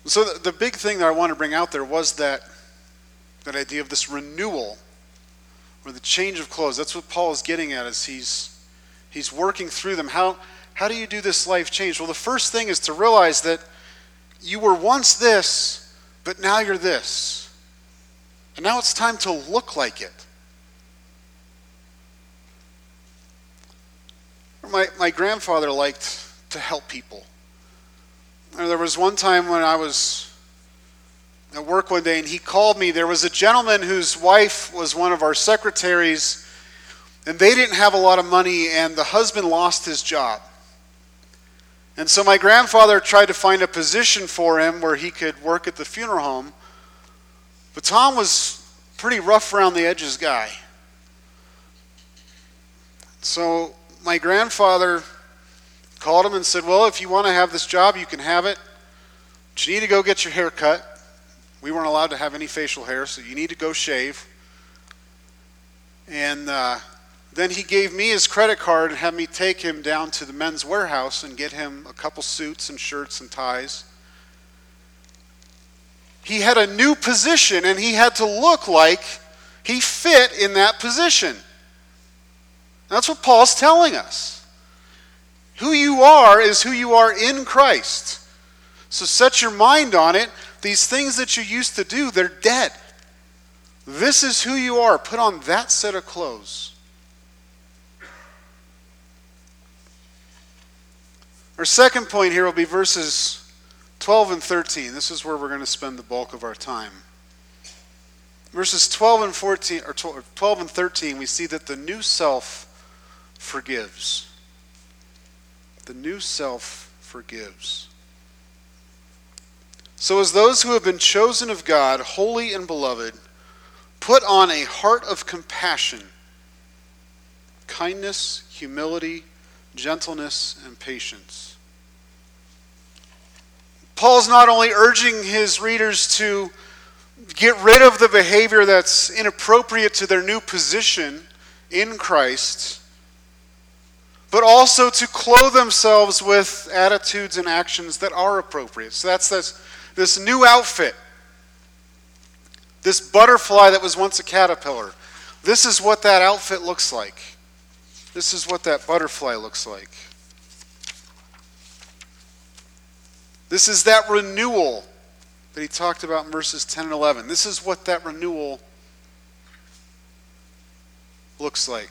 So, 0.09 0.23
the, 0.23 0.39
the 0.39 0.51
big 0.51 0.75
thing 0.75 0.97
that 0.97 1.07
I 1.07 1.11
want 1.11 1.29
to 1.29 1.35
bring 1.35 1.53
out 1.53 1.71
there 1.71 1.83
was 1.83 2.13
that, 2.13 2.41
that 3.43 3.55
idea 3.55 3.79
of 3.79 3.89
this 3.89 4.09
renewal 4.09 4.79
or 5.85 5.91
the 5.91 5.99
change 5.99 6.39
of 6.39 6.49
clothes. 6.49 6.77
That's 6.77 6.95
what 6.95 7.07
Paul 7.09 7.31
is 7.31 7.43
getting 7.43 7.73
at 7.73 7.85
as 7.85 8.05
he's, 8.05 8.59
he's 9.11 9.31
working 9.31 9.67
through 9.67 9.97
them. 9.97 10.07
How, 10.07 10.37
how 10.73 10.87
do 10.87 10.95
you 10.95 11.05
do 11.05 11.21
this 11.21 11.45
life 11.45 11.69
change? 11.69 11.99
Well, 11.99 12.07
the 12.07 12.15
first 12.15 12.51
thing 12.51 12.69
is 12.69 12.79
to 12.79 12.93
realize 12.93 13.41
that 13.43 13.63
you 14.41 14.59
were 14.59 14.73
once 14.73 15.13
this, 15.13 15.95
but 16.23 16.39
now 16.39 16.57
you're 16.57 16.79
this. 16.79 17.55
And 18.55 18.63
now 18.63 18.79
it's 18.79 18.95
time 18.95 19.17
to 19.17 19.31
look 19.31 19.75
like 19.75 20.01
it. 20.01 20.25
My, 24.71 24.87
my 24.97 25.11
grandfather 25.11 25.71
liked 25.71 26.25
to 26.49 26.57
help 26.57 26.87
people. 26.87 27.25
There 28.67 28.77
was 28.77 28.97
one 28.97 29.15
time 29.15 29.47
when 29.47 29.63
I 29.63 29.77
was 29.77 30.29
at 31.55 31.65
work 31.65 31.91
one 31.91 32.03
day 32.03 32.19
and 32.19 32.27
he 32.27 32.37
called 32.37 32.77
me. 32.77 32.91
There 32.91 33.07
was 33.07 33.23
a 33.23 33.29
gentleman 33.29 33.81
whose 33.81 34.17
wife 34.17 34.73
was 34.73 34.93
one 34.93 35.13
of 35.13 35.23
our 35.23 35.33
secretaries, 35.33 36.45
and 37.25 37.39
they 37.39 37.55
didn't 37.55 37.75
have 37.75 37.93
a 37.93 37.97
lot 37.97 38.19
of 38.19 38.25
money, 38.25 38.67
and 38.67 38.97
the 38.97 39.05
husband 39.05 39.47
lost 39.47 39.85
his 39.85 40.03
job. 40.03 40.41
And 41.95 42.09
so 42.09 42.21
my 42.21 42.37
grandfather 42.37 42.99
tried 42.99 43.27
to 43.27 43.33
find 43.33 43.61
a 43.61 43.67
position 43.67 44.27
for 44.27 44.59
him 44.59 44.81
where 44.81 44.97
he 44.97 45.09
could 45.09 45.41
work 45.41 45.65
at 45.65 45.77
the 45.77 45.85
funeral 45.85 46.19
home. 46.19 46.51
But 47.73 47.85
Tom 47.85 48.17
was 48.17 48.69
pretty 48.97 49.21
rough 49.21 49.53
around 49.53 49.73
the 49.73 49.85
edges 49.85 50.17
guy. 50.17 50.49
So 53.21 53.73
my 54.03 54.17
grandfather 54.17 55.03
called 55.99 56.25
him 56.25 56.33
and 56.33 56.45
said, 56.45 56.65
Well, 56.65 56.85
if 56.87 57.01
you 57.01 57.09
want 57.09 57.27
to 57.27 57.33
have 57.33 57.51
this 57.51 57.65
job, 57.65 57.97
you 57.97 58.05
can 58.05 58.19
have 58.19 58.45
it. 58.45 58.57
But 59.53 59.67
you 59.67 59.73
need 59.73 59.81
to 59.81 59.87
go 59.87 60.01
get 60.01 60.23
your 60.23 60.33
hair 60.33 60.49
cut. 60.49 60.85
We 61.61 61.71
weren't 61.71 61.87
allowed 61.87 62.11
to 62.11 62.17
have 62.17 62.35
any 62.35 62.47
facial 62.47 62.85
hair, 62.85 63.05
so 63.05 63.21
you 63.21 63.35
need 63.35 63.49
to 63.49 63.55
go 63.55 63.73
shave. 63.73 64.25
And 66.07 66.49
uh, 66.49 66.79
then 67.33 67.51
he 67.51 67.63
gave 67.63 67.93
me 67.93 68.09
his 68.09 68.27
credit 68.27 68.59
card 68.59 68.91
and 68.91 68.99
had 68.99 69.13
me 69.13 69.27
take 69.27 69.61
him 69.61 69.81
down 69.81 70.11
to 70.11 70.25
the 70.25 70.33
Men's 70.33 70.63
Wearhouse 70.63 71.23
and 71.23 71.37
get 71.37 71.51
him 71.51 71.85
a 71.89 71.93
couple 71.93 72.23
suits 72.23 72.69
and 72.69 72.79
shirts 72.79 73.21
and 73.21 73.29
ties. 73.29 73.83
He 76.23 76.41
had 76.41 76.57
a 76.57 76.67
new 76.67 76.95
position 76.95 77.65
and 77.65 77.79
he 77.79 77.93
had 77.93 78.15
to 78.15 78.25
look 78.25 78.67
like 78.67 79.01
he 79.63 79.79
fit 79.79 80.39
in 80.39 80.53
that 80.53 80.79
position. 80.79 81.35
That's 82.87 83.07
what 83.07 83.21
Paul's 83.21 83.55
telling 83.55 83.95
us. 83.95 84.38
Who 85.59 85.71
you 85.71 86.03
are 86.03 86.39
is 86.39 86.63
who 86.63 86.71
you 86.71 86.93
are 86.93 87.11
in 87.11 87.43
Christ. 87.43 88.25
So 88.89 89.05
set 89.05 89.41
your 89.41 89.51
mind 89.51 89.93
on 89.93 90.15
it. 90.15 90.29
These 90.61 90.87
things 90.87 91.17
that 91.17 91.35
you 91.35 91.43
used 91.43 91.75
to 91.75 91.83
do, 91.83 92.11
they're 92.11 92.29
dead. 92.29 92.71
This 93.85 94.23
is 94.23 94.43
who 94.43 94.53
you 94.53 94.77
are. 94.77 94.97
Put 94.97 95.19
on 95.19 95.41
that 95.41 95.69
set 95.69 95.95
of 95.95 96.05
clothes. 96.05 96.75
Our 101.57 101.65
second 101.65 102.07
point 102.07 102.31
here 102.31 102.45
will 102.45 102.53
be 102.53 102.63
verses 102.63 103.51
12 103.99 104.31
and 104.31 104.43
13. 104.43 104.93
This 104.93 105.11
is 105.11 105.25
where 105.25 105.35
we're 105.35 105.49
going 105.49 105.59
to 105.59 105.65
spend 105.65 105.99
the 105.99 106.03
bulk 106.03 106.33
of 106.33 106.45
our 106.45 106.55
time. 106.55 106.93
Verses 108.51 108.87
12 108.87 109.23
and 109.23 109.35
14 109.35 109.81
or 109.85 109.93
12 109.93 110.59
and 110.61 110.69
13, 110.69 111.17
we 111.17 111.25
see 111.25 111.47
that 111.47 111.67
the 111.67 111.75
new 111.75 112.01
self 112.01 112.65
forgives. 113.37 114.28
The 115.89 115.95
new 115.95 116.19
self 116.19 116.93
forgives. 117.01 117.89
So, 119.95 120.19
as 120.19 120.31
those 120.31 120.61
who 120.61 120.73
have 120.73 120.83
been 120.83 120.99
chosen 120.99 121.49
of 121.49 121.65
God, 121.65 121.99
holy 121.99 122.53
and 122.53 122.67
beloved, 122.67 123.15
put 123.99 124.23
on 124.23 124.51
a 124.51 124.65
heart 124.65 125.03
of 125.03 125.25
compassion, 125.25 126.03
kindness, 127.65 128.43
humility, 128.51 129.23
gentleness, 129.75 130.61
and 130.63 130.79
patience 130.79 131.49
Paul's 133.99 134.29
not 134.29 134.47
only 134.47 134.69
urging 134.69 135.23
his 135.23 135.59
readers 135.59 136.15
to 136.19 136.49
get 137.35 137.61
rid 137.61 137.81
of 137.81 137.99
the 137.99 138.07
behavior 138.07 138.65
that's 138.65 139.09
inappropriate 139.09 139.93
to 139.95 140.07
their 140.07 140.23
new 140.23 140.39
position 140.39 141.23
in 141.69 141.97
Christ, 141.97 142.78
but 144.31 144.43
also 144.43 144.89
to 144.89 145.07
clothe 145.07 145.53
themselves 145.53 146.21
with 146.21 146.69
attitudes 146.73 147.37
and 147.37 147.47
actions 147.47 147.97
that 147.97 148.11
are 148.13 148.39
appropriate. 148.39 148.93
So 148.93 149.07
that's 149.07 149.29
this, 149.29 149.59
this 149.95 150.19
new 150.19 150.45
outfit, 150.45 150.95
this 152.83 153.01
butterfly 153.01 153.71
that 153.71 153.81
was 153.81 153.97
once 153.97 154.19
a 154.19 154.23
caterpillar. 154.23 154.93
This 155.43 155.65
is 155.65 155.81
what 155.81 156.01
that 156.03 156.21
outfit 156.21 156.61
looks 156.61 156.93
like. 156.93 157.19
This 158.13 158.33
is 158.33 158.47
what 158.47 158.63
that 158.63 158.85
butterfly 158.85 159.35
looks 159.35 159.65
like. 159.65 159.89
This 163.49 163.67
is 163.67 163.83
that 163.83 164.07
renewal 164.09 164.83
that 165.53 165.61
he 165.61 165.67
talked 165.67 166.03
about 166.03 166.25
in 166.25 166.31
verses 166.31 166.65
10 166.65 166.85
and 166.85 166.93
11. 166.93 167.27
This 167.27 167.45
is 167.45 167.65
what 167.65 167.85
that 167.85 168.05
renewal 168.05 168.59
looks 171.39 171.67
like. 171.67 171.89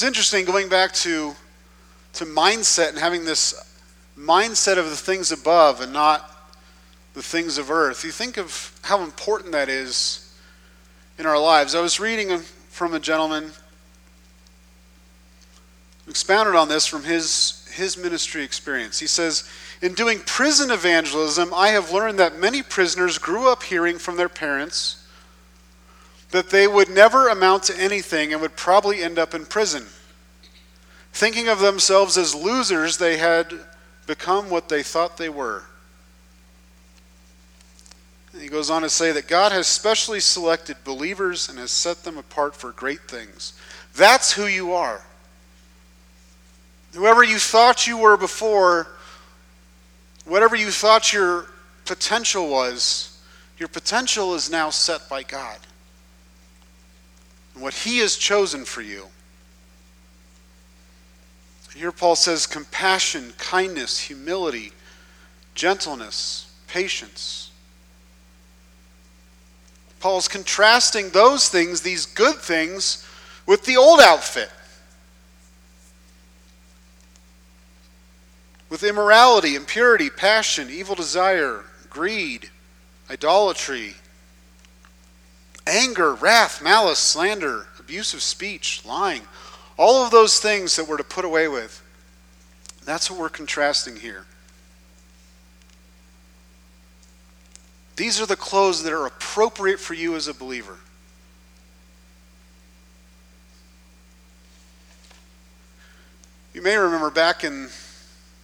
It's 0.00 0.06
interesting 0.06 0.46
going 0.46 0.70
back 0.70 0.94
to, 0.94 1.34
to 2.14 2.24
mindset 2.24 2.88
and 2.88 2.98
having 2.98 3.26
this 3.26 3.52
mindset 4.18 4.78
of 4.78 4.88
the 4.88 4.96
things 4.96 5.30
above 5.30 5.82
and 5.82 5.92
not 5.92 6.54
the 7.12 7.22
things 7.22 7.58
of 7.58 7.70
earth. 7.70 8.02
You 8.02 8.10
think 8.10 8.38
of 8.38 8.72
how 8.80 9.02
important 9.02 9.52
that 9.52 9.68
is 9.68 10.34
in 11.18 11.26
our 11.26 11.38
lives. 11.38 11.74
I 11.74 11.82
was 11.82 12.00
reading 12.00 12.38
from 12.70 12.94
a 12.94 12.98
gentleman 12.98 13.50
expounded 16.08 16.54
on 16.54 16.70
this 16.70 16.86
from 16.86 17.04
his 17.04 17.68
his 17.70 17.98
ministry 17.98 18.42
experience. 18.42 18.98
He 18.98 19.06
says, 19.06 19.46
In 19.82 19.92
doing 19.92 20.20
prison 20.20 20.70
evangelism, 20.70 21.52
I 21.52 21.68
have 21.68 21.92
learned 21.92 22.18
that 22.20 22.38
many 22.38 22.62
prisoners 22.62 23.18
grew 23.18 23.52
up 23.52 23.64
hearing 23.64 23.98
from 23.98 24.16
their 24.16 24.30
parents 24.30 24.99
that 26.30 26.50
they 26.50 26.66
would 26.66 26.88
never 26.88 27.28
amount 27.28 27.64
to 27.64 27.78
anything 27.78 28.32
and 28.32 28.40
would 28.40 28.56
probably 28.56 29.02
end 29.02 29.18
up 29.18 29.34
in 29.34 29.46
prison. 29.46 29.84
Thinking 31.12 31.48
of 31.48 31.58
themselves 31.58 32.16
as 32.16 32.34
losers, 32.34 32.98
they 32.98 33.16
had 33.16 33.52
become 34.06 34.48
what 34.48 34.68
they 34.68 34.82
thought 34.82 35.16
they 35.16 35.28
were. 35.28 35.64
And 38.32 38.40
he 38.40 38.48
goes 38.48 38.70
on 38.70 38.82
to 38.82 38.88
say 38.88 39.10
that 39.12 39.26
God 39.26 39.50
has 39.50 39.66
specially 39.66 40.20
selected 40.20 40.76
believers 40.84 41.48
and 41.48 41.58
has 41.58 41.72
set 41.72 42.04
them 42.04 42.16
apart 42.16 42.54
for 42.54 42.70
great 42.72 43.02
things. 43.02 43.54
That's 43.96 44.32
who 44.32 44.46
you 44.46 44.72
are. 44.72 45.04
Whoever 46.94 47.24
you 47.24 47.38
thought 47.38 47.86
you 47.86 47.98
were 47.98 48.16
before, 48.16 48.88
whatever 50.24 50.54
you 50.54 50.70
thought 50.70 51.12
your 51.12 51.46
potential 51.84 52.48
was, 52.48 53.20
your 53.58 53.68
potential 53.68 54.34
is 54.34 54.48
now 54.48 54.70
set 54.70 55.08
by 55.08 55.24
God. 55.24 55.58
And 57.60 57.64
what 57.66 57.74
He 57.74 57.98
has 57.98 58.16
chosen 58.16 58.64
for 58.64 58.80
you. 58.80 59.04
Here 61.74 61.92
Paul 61.92 62.16
says 62.16 62.46
compassion, 62.46 63.34
kindness, 63.36 63.98
humility, 64.00 64.72
gentleness, 65.54 66.50
patience. 66.68 67.50
Paul's 70.00 70.26
contrasting 70.26 71.10
those 71.10 71.50
things, 71.50 71.82
these 71.82 72.06
good 72.06 72.36
things, 72.36 73.06
with 73.44 73.66
the 73.66 73.76
old 73.76 74.00
outfit. 74.00 74.50
with 78.70 78.84
immorality, 78.84 79.54
impurity, 79.56 80.08
passion, 80.08 80.70
evil 80.70 80.94
desire, 80.94 81.64
greed, 81.90 82.48
idolatry, 83.10 83.96
anger, 85.70 86.14
wrath, 86.14 86.60
malice, 86.60 86.98
slander, 86.98 87.66
abusive 87.78 88.22
speech, 88.22 88.82
lying. 88.84 89.22
All 89.78 90.04
of 90.04 90.10
those 90.10 90.40
things 90.40 90.76
that 90.76 90.86
we're 90.86 90.96
to 90.96 91.04
put 91.04 91.24
away 91.24 91.48
with. 91.48 91.82
That's 92.84 93.10
what 93.10 93.20
we're 93.20 93.28
contrasting 93.28 93.96
here. 93.96 94.26
These 97.96 98.20
are 98.20 98.26
the 98.26 98.36
clothes 98.36 98.82
that 98.82 98.92
are 98.92 99.06
appropriate 99.06 99.78
for 99.78 99.94
you 99.94 100.16
as 100.16 100.26
a 100.26 100.34
believer. 100.34 100.78
You 106.52 106.62
may 106.62 106.76
remember 106.76 107.10
back 107.10 107.44
in 107.44 107.68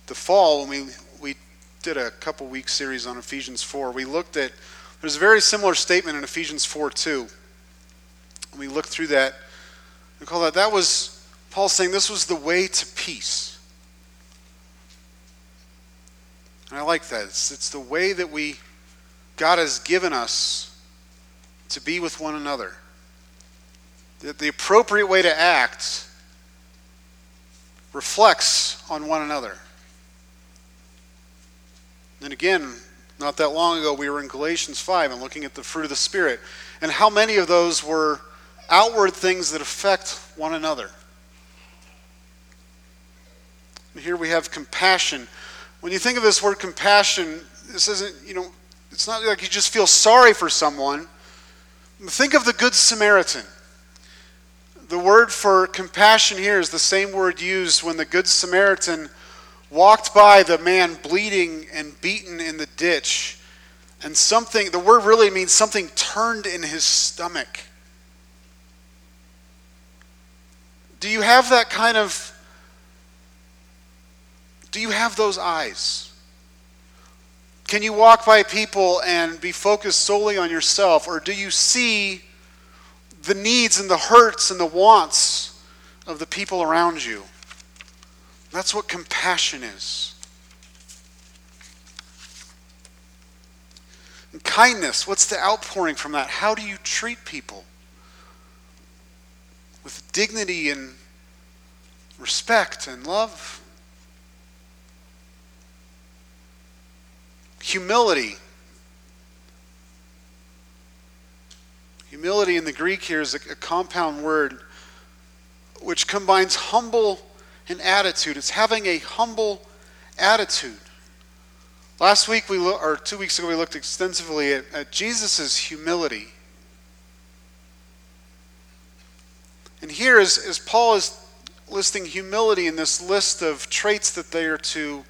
the 0.07 0.15
fall 0.15 0.61
when 0.61 0.69
we, 0.69 0.93
we 1.21 1.35
did 1.83 1.97
a 1.97 2.11
couple 2.11 2.47
week 2.47 2.69
series 2.69 3.07
on 3.07 3.19
Ephesians 3.19 3.63
4, 3.63 3.91
we 3.91 4.05
looked 4.05 4.37
at 4.37 4.53
There's 5.01 5.17
a 5.17 5.21
very 5.21 5.41
similar 5.41 5.75
statement 5.75 6.17
in 6.17 6.25
Ephesians 6.25 6.65
4 6.65 6.91
2. 6.91 7.27
When 8.53 8.61
we 8.61 8.69
look 8.69 8.87
through 8.87 9.09
that, 9.09 9.35
we 10.21 10.27
call 10.27 10.41
that, 10.43 10.55
that 10.55 10.73
was 10.73 11.27
Paul 11.51 11.69
saying 11.69 11.91
this 11.91 12.11
was 12.11 12.27
the 12.27 12.37
way 12.37 12.67
to 12.67 12.87
peace. 12.95 13.59
And 16.71 16.79
I 16.79 16.83
like 16.83 17.09
that. 17.09 17.25
It's, 17.25 17.51
it's 17.51 17.71
the 17.71 17.81
way 17.81 18.13
that 18.13 18.31
we, 18.31 18.57
God 19.37 19.59
has 19.59 19.79
given 19.79 20.13
us 20.13 20.79
to 21.71 21.81
be 21.81 22.01
with 22.01 22.21
one 22.21 22.35
another. 22.35 22.75
The, 24.21 24.33
the 24.33 24.49
appropriate 24.49 25.07
way 25.07 25.23
to 25.23 25.39
act 25.39 26.09
reflects 27.93 28.83
on 28.91 29.07
one 29.07 29.23
another. 29.23 29.57
And 32.23 32.33
again, 32.33 32.75
not 33.19 33.37
that 33.39 33.49
long 33.51 33.79
ago, 33.79 33.95
we 33.95 34.11
were 34.11 34.21
in 34.21 34.29
Galatians 34.29 34.81
5 34.81 35.13
and 35.13 35.21
looking 35.21 35.45
at 35.45 35.55
the 35.55 35.63
fruit 35.63 35.85
of 35.85 35.89
the 35.91 35.97
Spirit. 35.97 36.41
And 36.83 36.91
how 36.91 37.09
many 37.09 37.37
of 37.37 37.47
those 37.47 37.83
were 37.83 38.21
outward 38.69 39.13
things 39.15 39.51
that 39.53 39.63
affect 39.63 40.21
one 40.37 40.55
another? 40.55 40.91
And 43.95 44.03
here 44.05 44.17
we 44.17 44.29
have 44.29 44.51
compassion. 44.51 45.27
When 45.81 45.93
you 45.93 45.99
think 45.99 46.19
of 46.19 46.23
this 46.23 46.43
word 46.43 46.59
compassion, 46.59 47.41
this 47.71 47.89
isn't, 47.89 48.29
you 48.29 48.35
know, 48.35 48.47
it's 48.93 49.09
not 49.09 49.25
like 49.25 49.41
you 49.41 49.49
just 49.49 49.73
feel 49.73 49.87
sorry 49.87 50.35
for 50.35 50.51
someone. 50.51 51.07
Think 52.03 52.35
of 52.35 52.45
the 52.45 52.53
Good 52.53 52.75
Samaritan. 52.75 53.45
The 54.89 54.99
word 54.99 55.33
for 55.33 55.67
compassion 55.67 56.37
here 56.37 56.61
is 56.61 56.69
the 56.69 56.79
same 56.79 57.13
word 57.13 57.41
used 57.41 57.83
when 57.83 57.97
the 57.97 58.05
Good 58.05 58.27
Samaritan 58.27 59.09
walked 59.77 60.15
by 60.15 60.43
the 60.43 60.59
man 60.59 60.95
bleeding 61.03 61.67
and 61.73 62.01
beaten 62.01 62.41
in 62.41 62.57
the 62.57 62.67
ditch, 62.77 63.39
and 64.03 64.17
something, 64.17 64.71
the 64.71 64.79
word 64.79 65.05
really 65.05 65.31
means 65.31 65.53
something 65.53 65.89
turned 65.91 66.47
in 66.47 66.63
his 66.63 66.83
stomach. 66.83 67.61
Do 70.99 71.09
you 71.09 71.21
have 71.21 71.51
that 71.51 71.69
kind 71.69 71.97
of, 71.97 72.33
do 74.71 74.81
you 74.81 74.91
have 74.91 75.15
those 75.15 75.39
eyes? 75.39 76.13
Can 77.69 77.83
you 77.83 77.93
walk 77.93 78.25
by 78.25 78.43
people 78.43 79.03
and 79.03 79.41
be 79.41 79.53
focused 79.53 80.01
solely 80.01 80.39
on 80.39 80.51
yourself, 80.51 81.07
or 81.07 81.21
do 81.21 81.35
you 81.35 81.51
see 81.51 82.23
the 83.23 83.35
needs 83.35 83.79
and 83.79 83.91
the 83.91 83.99
hurts 83.99 84.51
and 84.51 84.59
the 84.59 84.67
wants 84.67 85.63
of 86.07 86.19
the 86.19 86.27
people 86.27 86.63
around 86.63 87.05
you? 87.05 87.23
That's 88.57 88.75
what 88.75 88.89
compassion 88.89 89.63
is. 89.63 90.15
And 94.33 94.43
kindness, 94.43 95.07
what's 95.07 95.27
the 95.27 95.39
outpouring 95.39 95.95
from 95.95 96.13
that? 96.13 96.29
How 96.29 96.55
do 96.55 96.63
you 96.63 96.79
treat 96.83 97.23
people? 97.27 97.65
With 99.85 100.11
dignity 100.13 100.71
and 100.71 100.95
respect 102.19 102.87
and 102.87 103.07
love. 103.07 103.61
Humility. 107.61 108.37
Humility 112.09 112.57
in 112.57 112.65
the 112.65 112.73
Greek 112.73 113.03
here 113.03 113.21
is 113.21 113.35
a, 113.35 113.53
a 113.53 113.55
compound 113.55 114.25
word 114.25 114.61
which 115.83 116.09
combines 116.09 116.55
humble 116.55 117.21
and 117.69 117.81
attitude. 117.81 118.37
It's 118.37 118.51
having 118.51 118.87
a 118.87 118.99
humble 118.99 119.63
attitude. 120.19 120.79
Last 121.99 122.29
week, 122.29 122.49
we 122.49 122.59
lo- 122.59 122.79
or 122.81 122.97
two 122.97 123.19
weeks 123.19 123.39
ago, 123.39 123.49
we 123.49 123.55
looked 123.55 123.75
extensively 123.75 124.53
at, 124.53 124.65
at 124.73 124.93
Jesus' 124.93 125.57
humility. 125.57 126.29
And 129.83 129.91
here, 129.91 130.19
as, 130.19 130.39
as 130.39 130.59
Paul 130.59 130.97
is 130.97 131.21
listing 131.71 132.05
humility 132.05 132.67
in 132.67 132.77
this 132.77 133.01
list 133.01 133.43
of 133.43 133.69
traits 133.71 134.11
that 134.13 134.31
they 134.31 134.45
are 134.45 134.59
to, 134.59 135.05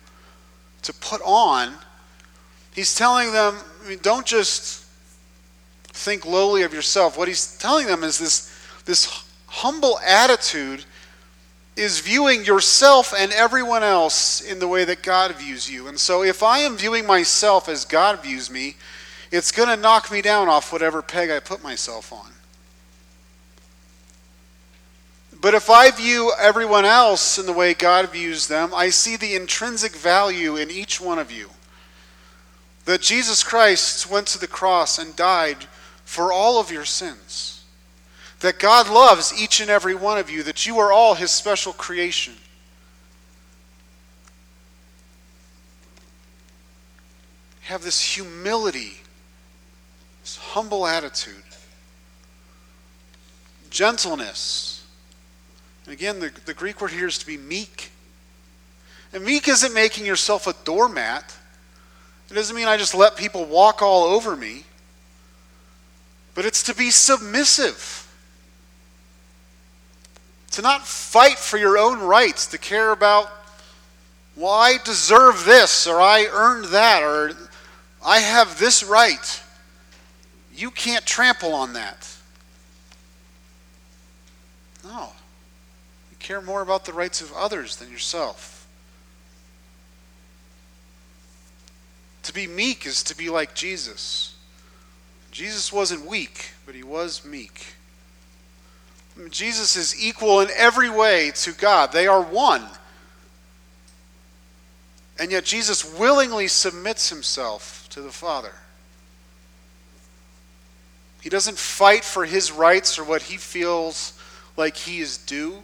to 0.83 0.93
put 0.95 1.21
on, 1.25 1.75
he's 2.75 2.95
telling 2.95 3.33
them, 3.33 3.57
I 3.85 3.89
mean, 3.89 3.99
don't 4.03 4.27
just 4.27 4.85
think 5.85 6.25
lowly 6.25 6.63
of 6.63 6.73
yourself. 6.73 7.19
What 7.19 7.29
he's 7.29 7.57
telling 7.59 7.87
them 7.87 8.05
is 8.05 8.19
this, 8.19 8.53
this 8.85 9.25
humble 9.47 9.99
attitude 10.01 10.85
is 11.77 12.01
viewing 12.01 12.45
yourself 12.45 13.13
and 13.17 13.31
everyone 13.33 13.83
else 13.83 14.41
in 14.41 14.59
the 14.59 14.69
way 14.69 14.85
that 14.85 15.03
God 15.03 15.35
views 15.35 15.71
you. 15.71 15.89
And 15.89 16.01
so 16.01 16.23
if 16.23 16.43
I 16.43 16.61
am 16.61 16.77
viewing 16.77 17.07
myself 17.07 17.69
as 17.69 17.85
God 17.85 18.23
views 18.23 18.51
me, 18.51 18.77
it's 19.31 19.53
going 19.53 19.69
to 19.69 19.77
knock 19.77 20.11
me 20.11 20.23
down 20.23 20.49
off 20.49 20.73
whatever 20.73 21.03
peg 21.03 21.31
I 21.31 21.39
put 21.39 21.63
myself 21.63 22.13
on. 22.13 22.33
But 25.39 25.53
if 25.53 25.69
I 25.69 25.91
view 25.91 26.33
everyone 26.41 26.87
else 26.87 27.39
in 27.39 27.45
the 27.45 27.53
way 27.53 27.75
God 27.75 28.11
views 28.11 28.49
them, 28.49 28.73
I 28.75 28.89
see 28.89 29.17
the 29.17 29.37
intrinsic 29.37 29.93
value 29.93 30.57
in 30.57 30.71
each 30.71 30.99
one 30.99 31.19
of 31.19 31.31
you. 31.31 31.51
That 32.87 33.03
Jesus 33.03 33.43
Christ 33.43 34.11
went 34.11 34.29
to 34.29 34.39
the 34.39 34.47
cross 34.47 34.99
and 34.99 35.15
died 35.15 35.67
for 36.05 36.33
all 36.33 36.59
of 36.59 36.71
your 36.71 36.87
sins 36.87 37.56
that 38.41 38.59
God 38.59 38.89
loves 38.89 39.33
each 39.41 39.61
and 39.61 39.71
every 39.71 39.95
one 39.95 40.19
of 40.19 40.31
you, 40.31 40.43
that 40.43 40.67
you 40.67 40.79
are 40.79 40.93
all 40.93 41.15
His 41.15 41.31
special 41.31 41.73
creation. 41.73 42.35
Have 47.63 47.83
this 47.83 48.01
humility, 48.01 48.93
this 50.23 50.37
humble 50.37 50.87
attitude, 50.87 51.35
gentleness. 53.71 54.87
And 55.85 55.93
again, 55.93 56.21
the, 56.21 56.31
the 56.45 56.55
Greek 56.55 56.81
word 56.81 56.93
here 56.93 57.07
is 57.07 57.19
to 57.19 57.27
be 57.27 57.37
meek. 57.37 57.91
And 59.13 59.25
meek 59.25 59.49
isn't 59.49 59.73
making 59.73 60.05
yourself 60.05 60.47
a 60.47 60.55
doormat. 60.65 61.35
It 62.31 62.35
doesn't 62.35 62.55
mean 62.55 62.69
I 62.69 62.77
just 62.77 62.95
let 62.95 63.17
people 63.17 63.45
walk 63.47 63.83
all 63.83 64.05
over 64.05 64.37
me. 64.37 64.65
But 66.35 66.45
it's 66.45 66.63
to 66.65 66.75
be 66.75 66.91
submissive 66.91 68.06
to 70.57 70.63
not 70.63 70.87
fight 70.87 71.39
for 71.39 71.59
your 71.59 71.77
own 71.77 72.01
rights, 72.01 72.47
to 72.47 72.57
care 72.57 72.91
about, 72.91 73.31
well, 74.37 74.55
I 74.55 74.79
deserve 74.83 75.45
this, 75.45 75.87
or 75.87 76.01
I 76.01 76.29
earned 76.33 76.67
that, 76.67 77.03
or 77.03 77.33
I 78.03 78.21
have 78.21 78.59
this 78.59 78.83
right. 78.83 79.43
You 80.55 80.71
can't 80.71 81.05
trample 81.05 81.53
on 81.53 81.75
that. 81.75 82.09
No. 84.83 85.13
You 86.11 86.17
care 86.19 86.41
more 86.41 86.63
about 86.63 86.87
the 86.87 86.95
rights 86.95 87.21
of 87.21 87.31
others 87.35 87.77
than 87.77 87.91
yourself. 87.91 88.67
To 92.23 92.33
be 92.33 92.47
meek 92.47 92.87
is 92.87 93.03
to 93.03 93.15
be 93.15 93.29
like 93.29 93.55
Jesus. 93.55 94.35
Jesus 95.31 95.71
wasn't 95.71 96.07
weak, 96.07 96.53
but 96.65 96.75
he 96.75 96.83
was 96.83 97.27
meek. 97.27 97.76
Jesus 99.31 99.77
is 99.77 100.05
equal 100.05 100.41
in 100.41 100.49
every 100.57 100.91
way 100.91 101.33
to 101.37 101.53
God. 101.53 101.93
They 101.93 102.07
are 102.07 102.23
one. 102.23 102.65
And 105.19 105.33
yet 105.33 105.45
Jesus 105.45 105.99
willingly 105.99 106.49
submits 106.49 107.09
himself 107.09 107.87
to 107.91 108.03
the 108.03 108.13
Father. 108.13 108.53
He 111.23 111.31
doesn't 111.31 111.59
fight 111.59 112.05
for 112.05 112.25
his 112.25 112.53
rights 112.53 112.99
or 112.99 113.05
what 113.05 113.23
he 113.23 113.37
feels 113.37 114.13
like 114.57 114.77
he 114.77 115.01
is 115.01 115.17
due. 115.19 115.63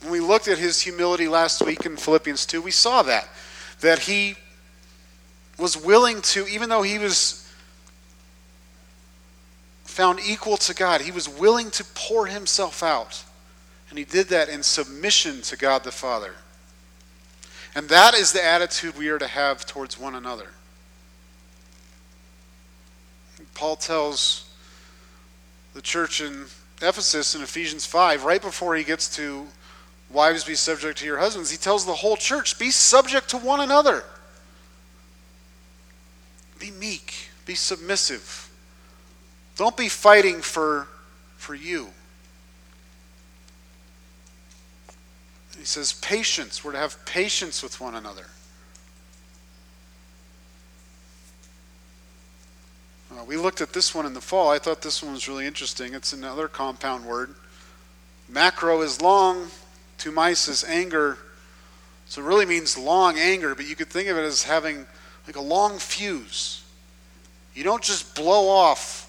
When 0.00 0.10
we 0.10 0.20
looked 0.20 0.48
at 0.48 0.58
his 0.58 0.80
humility 0.80 1.28
last 1.28 1.62
week 1.64 1.86
in 1.86 1.96
Philippians 1.96 2.46
2, 2.46 2.60
we 2.60 2.70
saw 2.70 3.02
that. 3.02 3.28
That 3.82 4.00
he 4.00 4.36
was 5.58 5.76
willing 5.76 6.22
to, 6.22 6.46
even 6.48 6.70
though 6.70 6.82
he 6.82 6.98
was 6.98 7.41
found 9.92 10.18
equal 10.26 10.56
to 10.56 10.74
God. 10.74 11.02
He 11.02 11.12
was 11.12 11.28
willing 11.28 11.70
to 11.72 11.84
pour 11.94 12.26
himself 12.26 12.82
out. 12.82 13.22
And 13.90 13.98
he 13.98 14.04
did 14.04 14.28
that 14.28 14.48
in 14.48 14.62
submission 14.62 15.42
to 15.42 15.56
God 15.56 15.84
the 15.84 15.92
Father. 15.92 16.34
And 17.74 17.88
that 17.88 18.14
is 18.14 18.32
the 18.32 18.44
attitude 18.44 18.96
we 18.96 19.08
are 19.08 19.18
to 19.18 19.26
have 19.26 19.66
towards 19.66 19.98
one 19.98 20.14
another. 20.14 20.48
Paul 23.54 23.76
tells 23.76 24.50
the 25.74 25.82
church 25.82 26.20
in 26.20 26.46
Ephesus 26.80 27.34
in 27.34 27.42
Ephesians 27.42 27.86
5, 27.86 28.24
right 28.24 28.40
before 28.40 28.74
he 28.74 28.84
gets 28.84 29.14
to 29.16 29.46
wives 30.10 30.44
be 30.44 30.54
subject 30.54 30.98
to 30.98 31.06
your 31.06 31.18
husbands, 31.18 31.50
he 31.50 31.56
tells 31.56 31.86
the 31.86 31.94
whole 31.94 32.16
church, 32.16 32.58
be 32.58 32.70
subject 32.70 33.28
to 33.30 33.36
one 33.38 33.60
another. 33.60 34.04
Be 36.58 36.70
meek, 36.70 37.30
be 37.44 37.54
submissive. 37.54 38.41
Don't 39.56 39.76
be 39.76 39.88
fighting 39.88 40.40
for, 40.40 40.88
for 41.36 41.54
you. 41.54 41.88
He 45.58 45.64
says, 45.64 45.92
patience. 45.94 46.64
We're 46.64 46.72
to 46.72 46.78
have 46.78 47.04
patience 47.04 47.62
with 47.62 47.80
one 47.80 47.94
another. 47.94 48.26
Uh, 53.12 53.24
we 53.24 53.36
looked 53.36 53.60
at 53.60 53.72
this 53.72 53.94
one 53.94 54.06
in 54.06 54.14
the 54.14 54.20
fall. 54.20 54.50
I 54.50 54.58
thought 54.58 54.80
this 54.80 55.02
one 55.02 55.12
was 55.12 55.28
really 55.28 55.46
interesting. 55.46 55.92
It's 55.92 56.12
another 56.12 56.48
compound 56.48 57.04
word. 57.04 57.34
Macro 58.28 58.80
is 58.80 59.02
long, 59.02 59.48
tumais 59.98 60.48
is 60.48 60.64
anger. 60.64 61.18
So 62.06 62.22
it 62.22 62.24
really 62.24 62.46
means 62.46 62.78
long 62.78 63.18
anger, 63.18 63.54
but 63.54 63.68
you 63.68 63.76
could 63.76 63.88
think 63.88 64.08
of 64.08 64.16
it 64.16 64.22
as 64.22 64.44
having 64.44 64.86
like 65.26 65.36
a 65.36 65.40
long 65.40 65.78
fuse. 65.78 66.64
You 67.54 67.64
don't 67.64 67.82
just 67.82 68.14
blow 68.14 68.48
off 68.48 69.01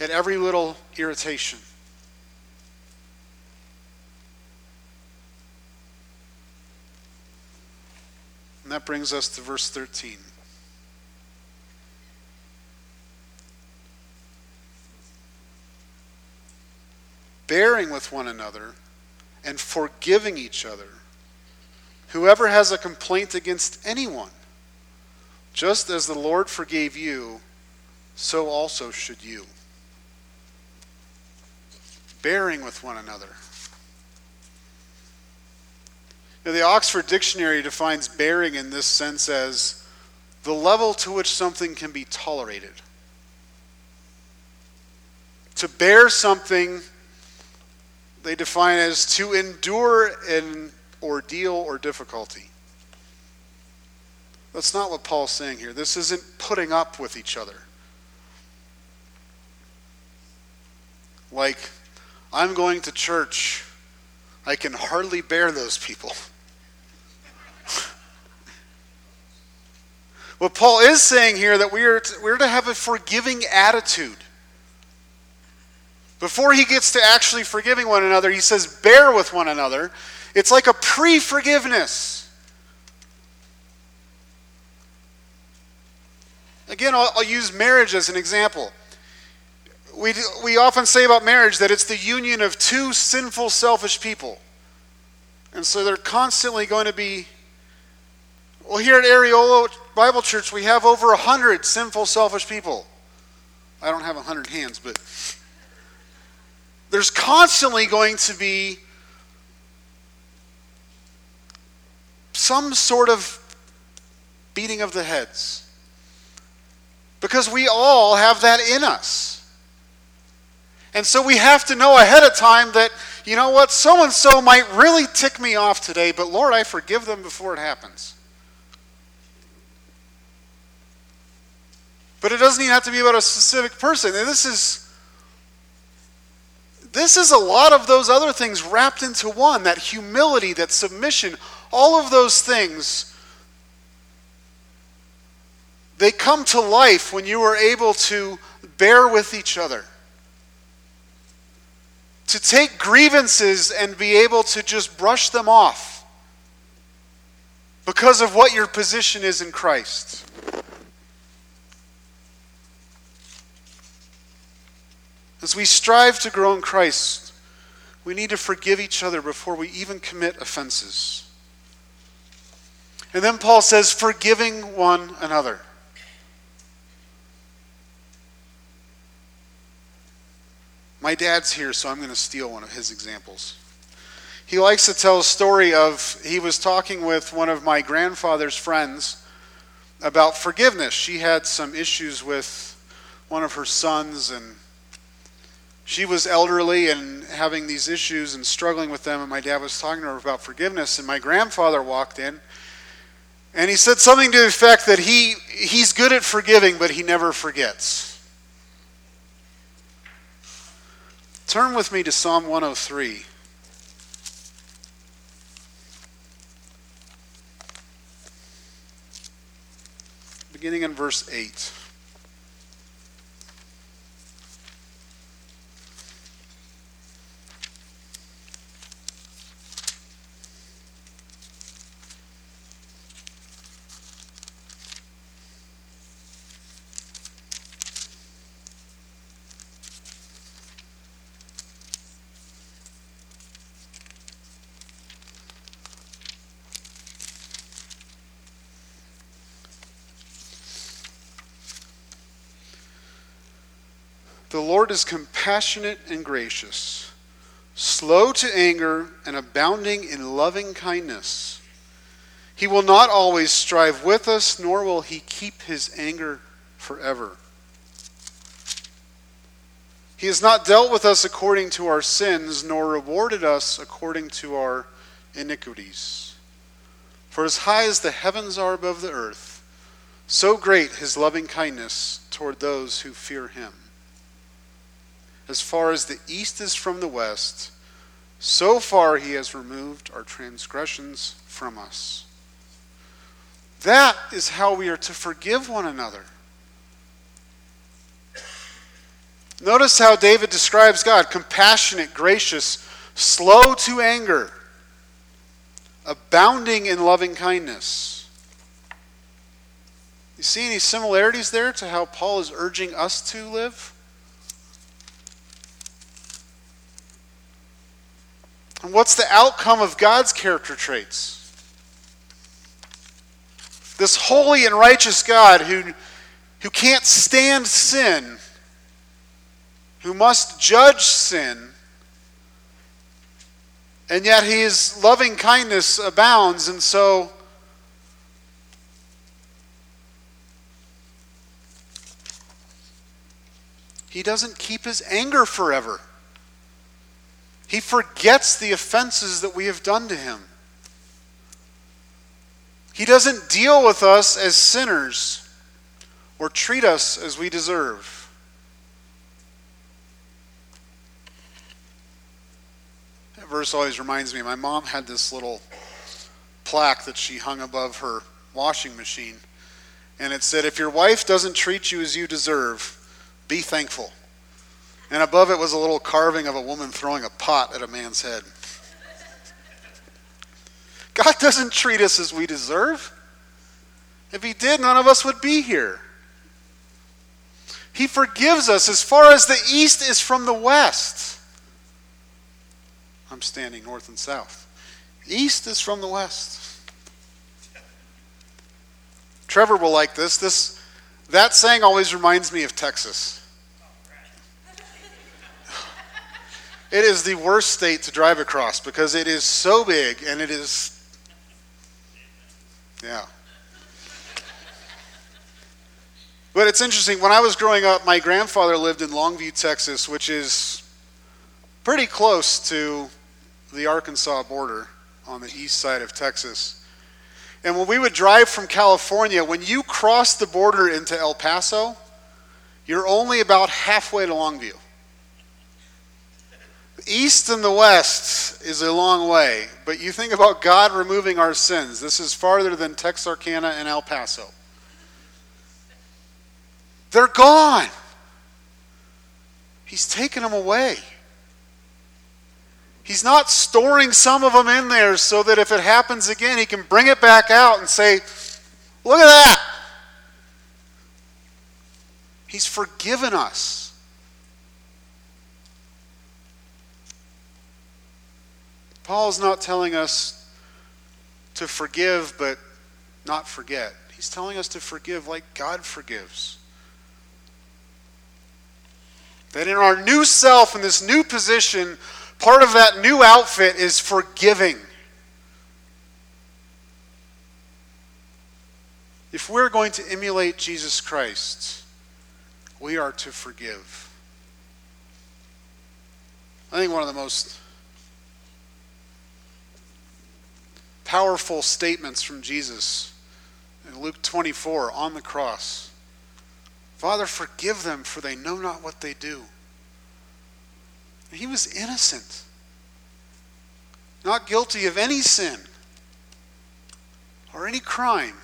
at 0.00 0.08
every 0.08 0.38
little 0.38 0.76
irritation. 0.96 1.58
And 8.64 8.72
that 8.72 8.86
brings 8.86 9.12
us 9.12 9.28
to 9.30 9.42
verse 9.42 9.68
13. 9.68 10.16
Bearing 17.46 17.90
with 17.90 18.10
one 18.10 18.28
another 18.28 18.74
and 19.44 19.60
forgiving 19.60 20.38
each 20.38 20.64
other. 20.64 20.88
Whoever 22.08 22.48
has 22.48 22.72
a 22.72 22.78
complaint 22.78 23.34
against 23.34 23.84
anyone, 23.86 24.30
just 25.52 25.90
as 25.90 26.06
the 26.06 26.18
Lord 26.18 26.48
forgave 26.48 26.96
you, 26.96 27.40
so 28.14 28.48
also 28.48 28.90
should 28.90 29.22
you. 29.22 29.46
Bearing 32.22 32.64
with 32.64 32.82
one 32.82 32.96
another. 32.96 33.28
Now, 36.44 36.52
the 36.52 36.62
Oxford 36.62 37.06
Dictionary 37.06 37.62
defines 37.62 38.08
bearing 38.08 38.54
in 38.54 38.70
this 38.70 38.86
sense 38.86 39.28
as 39.28 39.86
the 40.42 40.52
level 40.52 40.94
to 40.94 41.12
which 41.12 41.28
something 41.28 41.74
can 41.74 41.92
be 41.92 42.06
tolerated. 42.10 42.72
To 45.56 45.68
bear 45.68 46.08
something, 46.08 46.80
they 48.22 48.34
define 48.34 48.78
as 48.78 49.04
to 49.16 49.34
endure 49.34 50.12
an 50.28 50.72
ordeal 51.02 51.54
or 51.54 51.76
difficulty. 51.76 52.48
That's 54.54 54.74
not 54.74 54.90
what 54.90 55.04
Paul's 55.04 55.30
saying 55.30 55.58
here. 55.58 55.72
This 55.72 55.96
isn't 55.96 56.22
putting 56.38 56.72
up 56.72 56.98
with 56.98 57.16
each 57.16 57.36
other. 57.36 57.56
Like, 61.30 61.58
I'm 62.32 62.54
going 62.54 62.80
to 62.82 62.92
church. 62.92 63.64
I 64.46 64.56
can 64.56 64.72
hardly 64.72 65.20
bear 65.20 65.52
those 65.52 65.78
people. 65.78 66.12
what 70.38 70.54
Paul 70.54 70.80
is 70.80 71.02
saying 71.02 71.36
here 71.36 71.58
that 71.58 71.72
we 71.72 71.84
are 71.84 72.00
to, 72.00 72.14
we're 72.22 72.38
to 72.38 72.48
have 72.48 72.68
a 72.68 72.74
forgiving 72.74 73.42
attitude. 73.52 74.16
Before 76.20 76.52
he 76.52 76.64
gets 76.64 76.92
to 76.92 77.00
actually 77.02 77.44
forgiving 77.44 77.88
one 77.88 78.04
another, 78.04 78.30
he 78.30 78.40
says, 78.40 78.66
bear 78.82 79.12
with 79.12 79.32
one 79.32 79.48
another. 79.48 79.90
It's 80.34 80.50
like 80.50 80.66
a 80.66 80.74
pre 80.74 81.18
forgiveness. 81.18 82.30
Again, 86.68 86.94
I'll, 86.94 87.10
I'll, 87.16 87.24
use 87.24 87.52
marriage 87.52 87.96
as 87.96 88.08
an 88.08 88.16
example. 88.16 88.70
We, 90.00 90.14
we 90.42 90.56
often 90.56 90.86
say 90.86 91.04
about 91.04 91.26
marriage 91.26 91.58
that 91.58 91.70
it's 91.70 91.84
the 91.84 91.96
union 91.96 92.40
of 92.40 92.58
two 92.58 92.94
sinful, 92.94 93.50
selfish 93.50 94.00
people. 94.00 94.38
And 95.52 95.66
so 95.66 95.84
they're 95.84 95.98
constantly 95.98 96.64
going 96.64 96.86
to 96.86 96.94
be. 96.94 97.26
Well, 98.66 98.78
here 98.78 98.98
at 98.98 99.04
Areola 99.04 99.68
Bible 99.94 100.22
Church, 100.22 100.54
we 100.54 100.62
have 100.62 100.86
over 100.86 101.12
a 101.12 101.18
hundred 101.18 101.66
sinful, 101.66 102.06
selfish 102.06 102.48
people. 102.48 102.86
I 103.82 103.90
don't 103.90 104.02
have 104.02 104.16
a 104.16 104.22
hundred 104.22 104.46
hands, 104.46 104.78
but 104.78 104.98
there's 106.90 107.10
constantly 107.10 107.84
going 107.84 108.16
to 108.16 108.34
be 108.38 108.78
some 112.32 112.72
sort 112.72 113.10
of 113.10 113.36
beating 114.54 114.80
of 114.80 114.92
the 114.92 115.02
heads. 115.02 115.70
Because 117.20 117.50
we 117.50 117.68
all 117.68 118.16
have 118.16 118.40
that 118.40 118.60
in 118.60 118.82
us. 118.82 119.39
And 120.94 121.06
so 121.06 121.24
we 121.24 121.36
have 121.36 121.64
to 121.66 121.76
know 121.76 121.98
ahead 121.98 122.22
of 122.22 122.34
time 122.36 122.72
that, 122.72 122.90
you 123.24 123.36
know 123.36 123.50
what, 123.50 123.70
so 123.70 124.02
and 124.02 124.12
so 124.12 124.42
might 124.42 124.68
really 124.74 125.04
tick 125.14 125.38
me 125.38 125.54
off 125.54 125.80
today, 125.80 126.12
but 126.12 126.30
Lord, 126.30 126.52
I 126.52 126.64
forgive 126.64 127.06
them 127.06 127.22
before 127.22 127.54
it 127.54 127.58
happens. 127.58 128.14
But 132.20 132.32
it 132.32 132.38
doesn't 132.38 132.62
even 132.62 132.72
have 132.72 132.84
to 132.84 132.90
be 132.90 132.98
about 132.98 133.14
a 133.14 133.22
specific 133.22 133.78
person. 133.78 134.14
And 134.14 134.28
this 134.28 134.44
is 134.44 134.90
this 136.92 137.16
is 137.16 137.30
a 137.30 137.38
lot 137.38 137.72
of 137.72 137.86
those 137.86 138.08
other 138.08 138.32
things 138.32 138.64
wrapped 138.64 139.02
into 139.02 139.28
one 139.28 139.62
that 139.62 139.78
humility, 139.78 140.52
that 140.54 140.72
submission, 140.72 141.36
all 141.72 142.00
of 142.00 142.10
those 142.10 142.42
things. 142.42 143.16
They 145.98 146.10
come 146.10 146.44
to 146.46 146.60
life 146.60 147.12
when 147.12 147.26
you 147.26 147.42
are 147.42 147.56
able 147.56 147.94
to 147.94 148.38
bear 148.76 149.06
with 149.06 149.34
each 149.34 149.56
other. 149.56 149.84
To 152.30 152.40
take 152.40 152.78
grievances 152.78 153.72
and 153.72 153.98
be 153.98 154.16
able 154.18 154.44
to 154.44 154.62
just 154.62 154.96
brush 154.96 155.30
them 155.30 155.48
off 155.48 156.04
because 157.84 158.20
of 158.20 158.36
what 158.36 158.54
your 158.54 158.68
position 158.68 159.24
is 159.24 159.42
in 159.42 159.50
Christ. 159.50 160.24
As 165.42 165.56
we 165.56 165.64
strive 165.64 166.20
to 166.20 166.30
grow 166.30 166.54
in 166.54 166.60
Christ, 166.60 167.32
we 168.04 168.14
need 168.14 168.30
to 168.30 168.36
forgive 168.36 168.78
each 168.78 169.02
other 169.02 169.20
before 169.20 169.56
we 169.56 169.68
even 169.70 169.98
commit 169.98 170.40
offenses. 170.40 171.28
And 173.12 173.24
then 173.24 173.38
Paul 173.38 173.60
says, 173.60 173.92
forgiving 173.92 174.76
one 174.76 175.16
another. 175.20 175.62
My 181.00 181.14
dad's 181.14 181.52
here, 181.52 181.72
so 181.72 181.88
I'm 181.88 181.96
going 181.96 182.10
to 182.10 182.16
steal 182.16 182.50
one 182.50 182.62
of 182.62 182.72
his 182.72 182.90
examples. 182.90 183.56
He 184.46 184.58
likes 184.58 184.86
to 184.86 184.94
tell 184.94 185.20
a 185.20 185.24
story 185.24 185.72
of 185.72 186.20
he 186.24 186.40
was 186.40 186.58
talking 186.58 187.04
with 187.04 187.32
one 187.32 187.48
of 187.48 187.64
my 187.64 187.82
grandfather's 187.82 188.56
friends 188.56 189.24
about 190.02 190.36
forgiveness. 190.36 190.92
She 190.92 191.18
had 191.18 191.46
some 191.46 191.74
issues 191.74 192.22
with 192.24 192.66
one 193.28 193.44
of 193.44 193.54
her 193.54 193.64
sons 193.64 194.30
and 194.30 194.56
she 195.90 196.04
was 196.04 196.26
elderly 196.26 196.88
and 196.88 197.24
having 197.24 197.66
these 197.66 197.88
issues 197.88 198.36
and 198.36 198.46
struggling 198.46 198.90
with 198.90 199.02
them, 199.02 199.22
and 199.22 199.28
my 199.28 199.40
dad 199.40 199.60
was 199.60 199.80
talking 199.80 200.02
to 200.02 200.08
her 200.08 200.18
about 200.18 200.40
forgiveness. 200.40 200.98
And 200.98 201.06
my 201.06 201.18
grandfather 201.18 201.82
walked 201.82 202.20
in, 202.20 202.40
and 203.54 203.68
he 203.68 203.74
said 203.74 203.98
something 203.98 204.30
to 204.30 204.38
the 204.38 204.46
effect 204.46 204.86
that 204.86 205.00
he, 205.00 205.34
he's 205.48 205.92
good 205.92 206.12
at 206.12 206.22
forgiving, 206.22 206.78
but 206.78 206.92
he 206.92 207.02
never 207.02 207.32
forgets. 207.32 208.09
Turn 211.50 211.74
with 211.74 211.90
me 211.90 212.04
to 212.04 212.12
Psalm 212.12 212.46
103. 212.46 213.24
Beginning 220.52 220.82
in 220.82 220.94
verse 220.94 221.28
8. 221.28 221.72
The 254.50 254.60
Lord 254.60 254.90
is 254.90 255.04
compassionate 255.04 256.00
and 256.08 256.24
gracious, 256.24 257.12
slow 257.76 258.32
to 258.32 258.56
anger, 258.56 259.08
and 259.24 259.36
abounding 259.36 260.04
in 260.04 260.36
loving 260.36 260.74
kindness. 260.74 261.62
He 262.54 262.66
will 262.66 262.82
not 262.82 263.08
always 263.10 263.52
strive 263.52 264.04
with 264.04 264.28
us, 264.28 264.58
nor 264.58 264.84
will 264.84 265.02
he 265.02 265.20
keep 265.20 265.62
his 265.62 265.90
anger 265.96 266.40
forever. 266.76 267.36
He 270.16 270.26
has 270.26 270.42
not 270.42 270.66
dealt 270.66 270.92
with 270.92 271.04
us 271.04 271.24
according 271.24 271.70
to 271.70 271.86
our 271.86 272.02
sins, 272.02 272.62
nor 272.62 272.88
rewarded 272.88 273.42
us 273.42 273.78
according 273.78 274.28
to 274.30 274.56
our 274.56 274.86
iniquities. 275.34 276.34
For 277.30 277.44
as 277.44 277.58
high 277.58 277.84
as 277.84 278.00
the 278.00 278.10
heavens 278.10 278.58
are 278.58 278.74
above 278.74 279.00
the 279.00 279.12
earth, 279.12 279.62
So 280.26 280.56
great 280.56 280.92
his 280.92 281.16
loving 281.16 281.48
kindness 281.48 282.20
toward 282.30 282.60
those 282.60 283.00
who 283.00 283.12
fear 283.12 283.48
him. 283.48 283.72
As 285.50 285.60
far 285.60 285.90
as 285.90 286.04
the 286.04 286.20
east 286.28 286.60
is 286.60 286.76
from 286.76 287.00
the 287.00 287.08
west, 287.08 287.72
so 288.38 288.78
far 288.78 289.16
he 289.16 289.32
has 289.32 289.52
removed 289.52 290.08
our 290.14 290.22
transgressions 290.22 291.34
from 291.44 291.76
us. 291.76 292.24
That 293.82 294.16
is 294.32 294.50
how 294.50 294.76
we 294.76 294.88
are 294.88 294.96
to 294.98 295.12
forgive 295.12 295.68
one 295.68 295.86
another. 295.86 296.22
Notice 299.60 299.98
how 299.98 300.14
David 300.14 300.50
describes 300.50 301.02
God 301.02 301.30
compassionate, 301.30 302.14
gracious, 302.14 302.88
slow 303.16 303.74
to 303.74 304.00
anger, 304.00 304.52
abounding 306.06 306.86
in 306.86 307.04
loving 307.04 307.34
kindness. 307.34 308.30
You 310.36 310.44
see 310.44 310.66
any 310.66 310.78
similarities 310.78 311.50
there 311.50 311.72
to 311.72 311.88
how 311.88 312.04
Paul 312.04 312.38
is 312.38 312.52
urging 312.54 312.94
us 312.94 313.20
to 313.32 313.48
live? 313.48 313.92
And 318.82 318.92
what's 318.92 319.14
the 319.14 319.26
outcome 319.30 319.80
of 319.80 319.96
God's 319.98 320.32
character 320.32 320.74
traits? 320.74 321.36
This 323.98 324.16
holy 324.16 324.64
and 324.64 324.74
righteous 324.74 325.22
God 325.22 325.60
who, 325.60 325.92
who 326.60 326.70
can't 326.70 327.04
stand 327.04 327.66
sin 327.66 328.38
who 330.00 330.14
must 330.14 330.58
judge 330.60 331.02
sin, 331.02 331.58
and 334.08 334.24
yet 334.24 334.42
his 334.42 335.02
loving 335.02 335.36
kindness 335.36 335.98
abounds, 335.98 336.68
and 336.68 336.82
so 336.82 337.30
he 344.08 344.22
doesn't 344.22 344.58
keep 344.58 344.84
his 344.84 345.02
anger 345.08 345.44
forever. 345.44 346.00
He 347.70 347.78
forgets 347.78 348.56
the 348.58 348.72
offenses 348.72 349.42
that 349.42 349.54
we 349.54 349.66
have 349.66 349.84
done 349.84 350.08
to 350.08 350.16
him. 350.16 350.40
He 352.92 353.04
doesn't 353.04 353.48
deal 353.48 353.86
with 353.86 354.02
us 354.02 354.36
as 354.36 354.56
sinners 354.56 355.48
or 356.40 356.48
treat 356.48 356.82
us 356.82 357.16
as 357.16 357.38
we 357.38 357.48
deserve. 357.48 358.28
That 363.36 363.46
verse 363.46 363.72
always 363.72 364.00
reminds 364.00 364.34
me 364.34 364.42
my 364.42 364.56
mom 364.56 364.86
had 364.86 365.06
this 365.06 365.32
little 365.32 365.62
plaque 366.64 367.04
that 367.04 367.16
she 367.16 367.38
hung 367.38 367.60
above 367.60 367.98
her 367.98 368.24
washing 368.52 368.96
machine. 368.96 369.36
And 370.18 370.32
it 370.32 370.42
said, 370.42 370.64
If 370.64 370.76
your 370.76 370.90
wife 370.90 371.24
doesn't 371.24 371.54
treat 371.54 371.92
you 371.92 372.00
as 372.00 372.16
you 372.16 372.26
deserve, 372.26 372.96
be 373.46 373.60
thankful. 373.60 374.12
And 375.10 375.22
above 375.22 375.50
it 375.50 375.58
was 375.58 375.72
a 375.72 375.78
little 375.78 375.98
carving 375.98 376.46
of 376.46 376.54
a 376.54 376.60
woman 376.60 376.90
throwing 376.90 377.24
a 377.24 377.30
pot 377.30 377.74
at 377.74 377.82
a 377.82 377.86
man's 377.86 378.22
head. 378.22 378.42
God 381.14 381.34
doesn't 381.40 381.72
treat 381.72 382.00
us 382.00 382.20
as 382.20 382.32
we 382.32 382.46
deserve. 382.46 383.12
If 384.32 384.42
He 384.42 384.52
did, 384.52 384.80
none 384.80 384.96
of 384.96 385.06
us 385.06 385.24
would 385.24 385.40
be 385.40 385.62
here. 385.62 386.00
He 387.92 388.06
forgives 388.06 388.68
us 388.68 388.88
as 388.88 389.02
far 389.02 389.32
as 389.32 389.46
the 389.46 389.58
east 389.72 390.08
is 390.08 390.20
from 390.20 390.46
the 390.46 390.54
west. 390.54 391.40
I'm 393.30 393.42
standing 393.42 393.84
north 393.84 394.08
and 394.08 394.18
south. 394.18 394.66
East 395.26 395.66
is 395.66 395.80
from 395.80 396.00
the 396.00 396.08
west. 396.08 396.80
Trevor 399.48 399.76
will 399.76 399.90
like 399.90 400.14
this. 400.14 400.36
This 400.36 400.80
that 401.30 401.54
saying 401.54 401.82
always 401.82 402.14
reminds 402.14 402.52
me 402.52 402.62
of 402.62 402.74
Texas. 402.74 403.39
It 406.90 407.04
is 407.04 407.22
the 407.22 407.36
worst 407.36 407.70
state 407.70 408.02
to 408.02 408.10
drive 408.10 408.38
across 408.38 408.80
because 408.80 409.14
it 409.14 409.28
is 409.28 409.44
so 409.44 409.84
big 409.84 410.24
and 410.26 410.40
it 410.40 410.50
is 410.50 410.96
yeah. 413.02 413.24
But 416.52 416.66
it's 416.66 416.80
interesting. 416.80 417.20
When 417.20 417.32
I 417.32 417.40
was 417.40 417.56
growing 417.56 417.84
up, 417.84 418.04
my 418.04 418.18
grandfather 418.18 418.76
lived 418.76 419.02
in 419.02 419.10
Longview, 419.10 419.58
Texas, 419.58 420.08
which 420.08 420.28
is 420.28 420.82
pretty 421.84 422.06
close 422.06 422.68
to 422.68 423.08
the 423.72 423.86
Arkansas 423.86 424.42
border 424.42 424.88
on 425.26 425.40
the 425.40 425.46
east 425.46 425.78
side 425.78 426.02
of 426.02 426.12
Texas. 426.12 426.84
And 427.62 427.78
when 427.78 427.86
we 427.86 427.98
would 427.98 428.12
drive 428.12 428.48
from 428.48 428.66
California, 428.66 429.44
when 429.44 429.62
you 429.62 429.82
cross 429.84 430.34
the 430.34 430.46
border 430.46 430.88
into 430.88 431.18
El 431.18 431.34
Paso, 431.34 431.96
you're 432.84 433.06
only 433.06 433.40
about 433.40 433.70
halfway 433.70 434.26
to 434.26 434.32
Longview. 434.32 434.74
East 437.10 437.48
and 437.48 437.62
the 437.62 437.72
west 437.72 438.62
is 438.62 438.82
a 438.82 438.92
long 438.92 439.28
way, 439.28 439.66
but 439.84 440.00
you 440.00 440.12
think 440.12 440.32
about 440.32 440.62
God 440.62 440.92
removing 440.92 441.38
our 441.38 441.54
sins. 441.54 442.00
This 442.00 442.20
is 442.20 442.32
farther 442.32 442.76
than 442.76 442.94
Texarkana 442.94 443.74
and 443.76 443.88
El 443.88 444.00
Paso. 444.00 444.46
They're 447.10 447.26
gone. 447.26 447.88
He's 449.84 450.08
taken 450.08 450.44
them 450.44 450.52
away. 450.52 450.96
He's 453.02 453.24
not 453.24 453.50
storing 453.50 454.12
some 454.12 454.44
of 454.44 454.52
them 454.52 454.68
in 454.68 454.88
there 454.88 455.16
so 455.16 455.42
that 455.42 455.58
if 455.58 455.72
it 455.72 455.80
happens 455.80 456.28
again, 456.28 456.58
he 456.58 456.66
can 456.66 456.84
bring 456.88 457.08
it 457.08 457.20
back 457.20 457.50
out 457.50 457.80
and 457.80 457.88
say, 457.88 458.20
Look 459.04 459.18
at 459.18 459.24
that. 459.24 459.60
He's 462.46 462.66
forgiven 462.66 463.32
us. 463.32 463.89
Paul's 469.10 469.40
not 469.40 469.60
telling 469.60 469.96
us 469.96 470.48
to 471.54 471.66
forgive 471.66 472.32
but 472.38 472.58
not 473.26 473.48
forget. 473.48 473.92
He's 474.14 474.30
telling 474.30 474.56
us 474.56 474.68
to 474.68 474.80
forgive 474.80 475.26
like 475.26 475.42
God 475.54 475.84
forgives. 475.84 476.58
That 479.52 479.66
in 479.66 479.76
our 479.76 480.00
new 480.00 480.24
self, 480.24 480.76
in 480.76 480.80
this 480.80 481.02
new 481.02 481.24
position, 481.24 481.98
Part 482.40 482.62
of 482.62 482.72
that 482.72 483.00
new 483.00 483.22
outfit 483.22 483.76
is 483.76 484.00
forgiving. 484.00 484.78
If 489.30 489.50
we're 489.50 489.68
going 489.68 489.92
to 489.92 490.10
emulate 490.10 490.56
Jesus 490.56 491.02
Christ, 491.02 491.84
we 492.80 492.96
are 492.96 493.12
to 493.12 493.30
forgive. 493.30 494.10
I 496.72 496.78
think 496.78 496.92
one 496.94 497.02
of 497.02 497.08
the 497.08 497.14
most 497.14 497.58
powerful 501.10 501.60
statements 501.60 502.22
from 502.22 502.40
Jesus 502.40 503.12
in 503.88 504.00
Luke 504.00 504.22
24 504.22 504.92
on 504.92 505.12
the 505.12 505.20
cross 505.20 505.90
Father, 506.98 507.26
forgive 507.26 507.82
them, 507.82 508.04
for 508.04 508.20
they 508.20 508.36
know 508.36 508.56
not 508.56 508.84
what 508.84 509.00
they 509.00 509.14
do. 509.14 509.40
He 511.32 511.46
was 511.46 511.66
innocent, 511.74 512.42
not 514.22 514.46
guilty 514.46 514.84
of 514.84 514.98
any 514.98 515.22
sin 515.22 515.58
or 517.54 517.66
any 517.66 517.80
crime. 517.80 518.36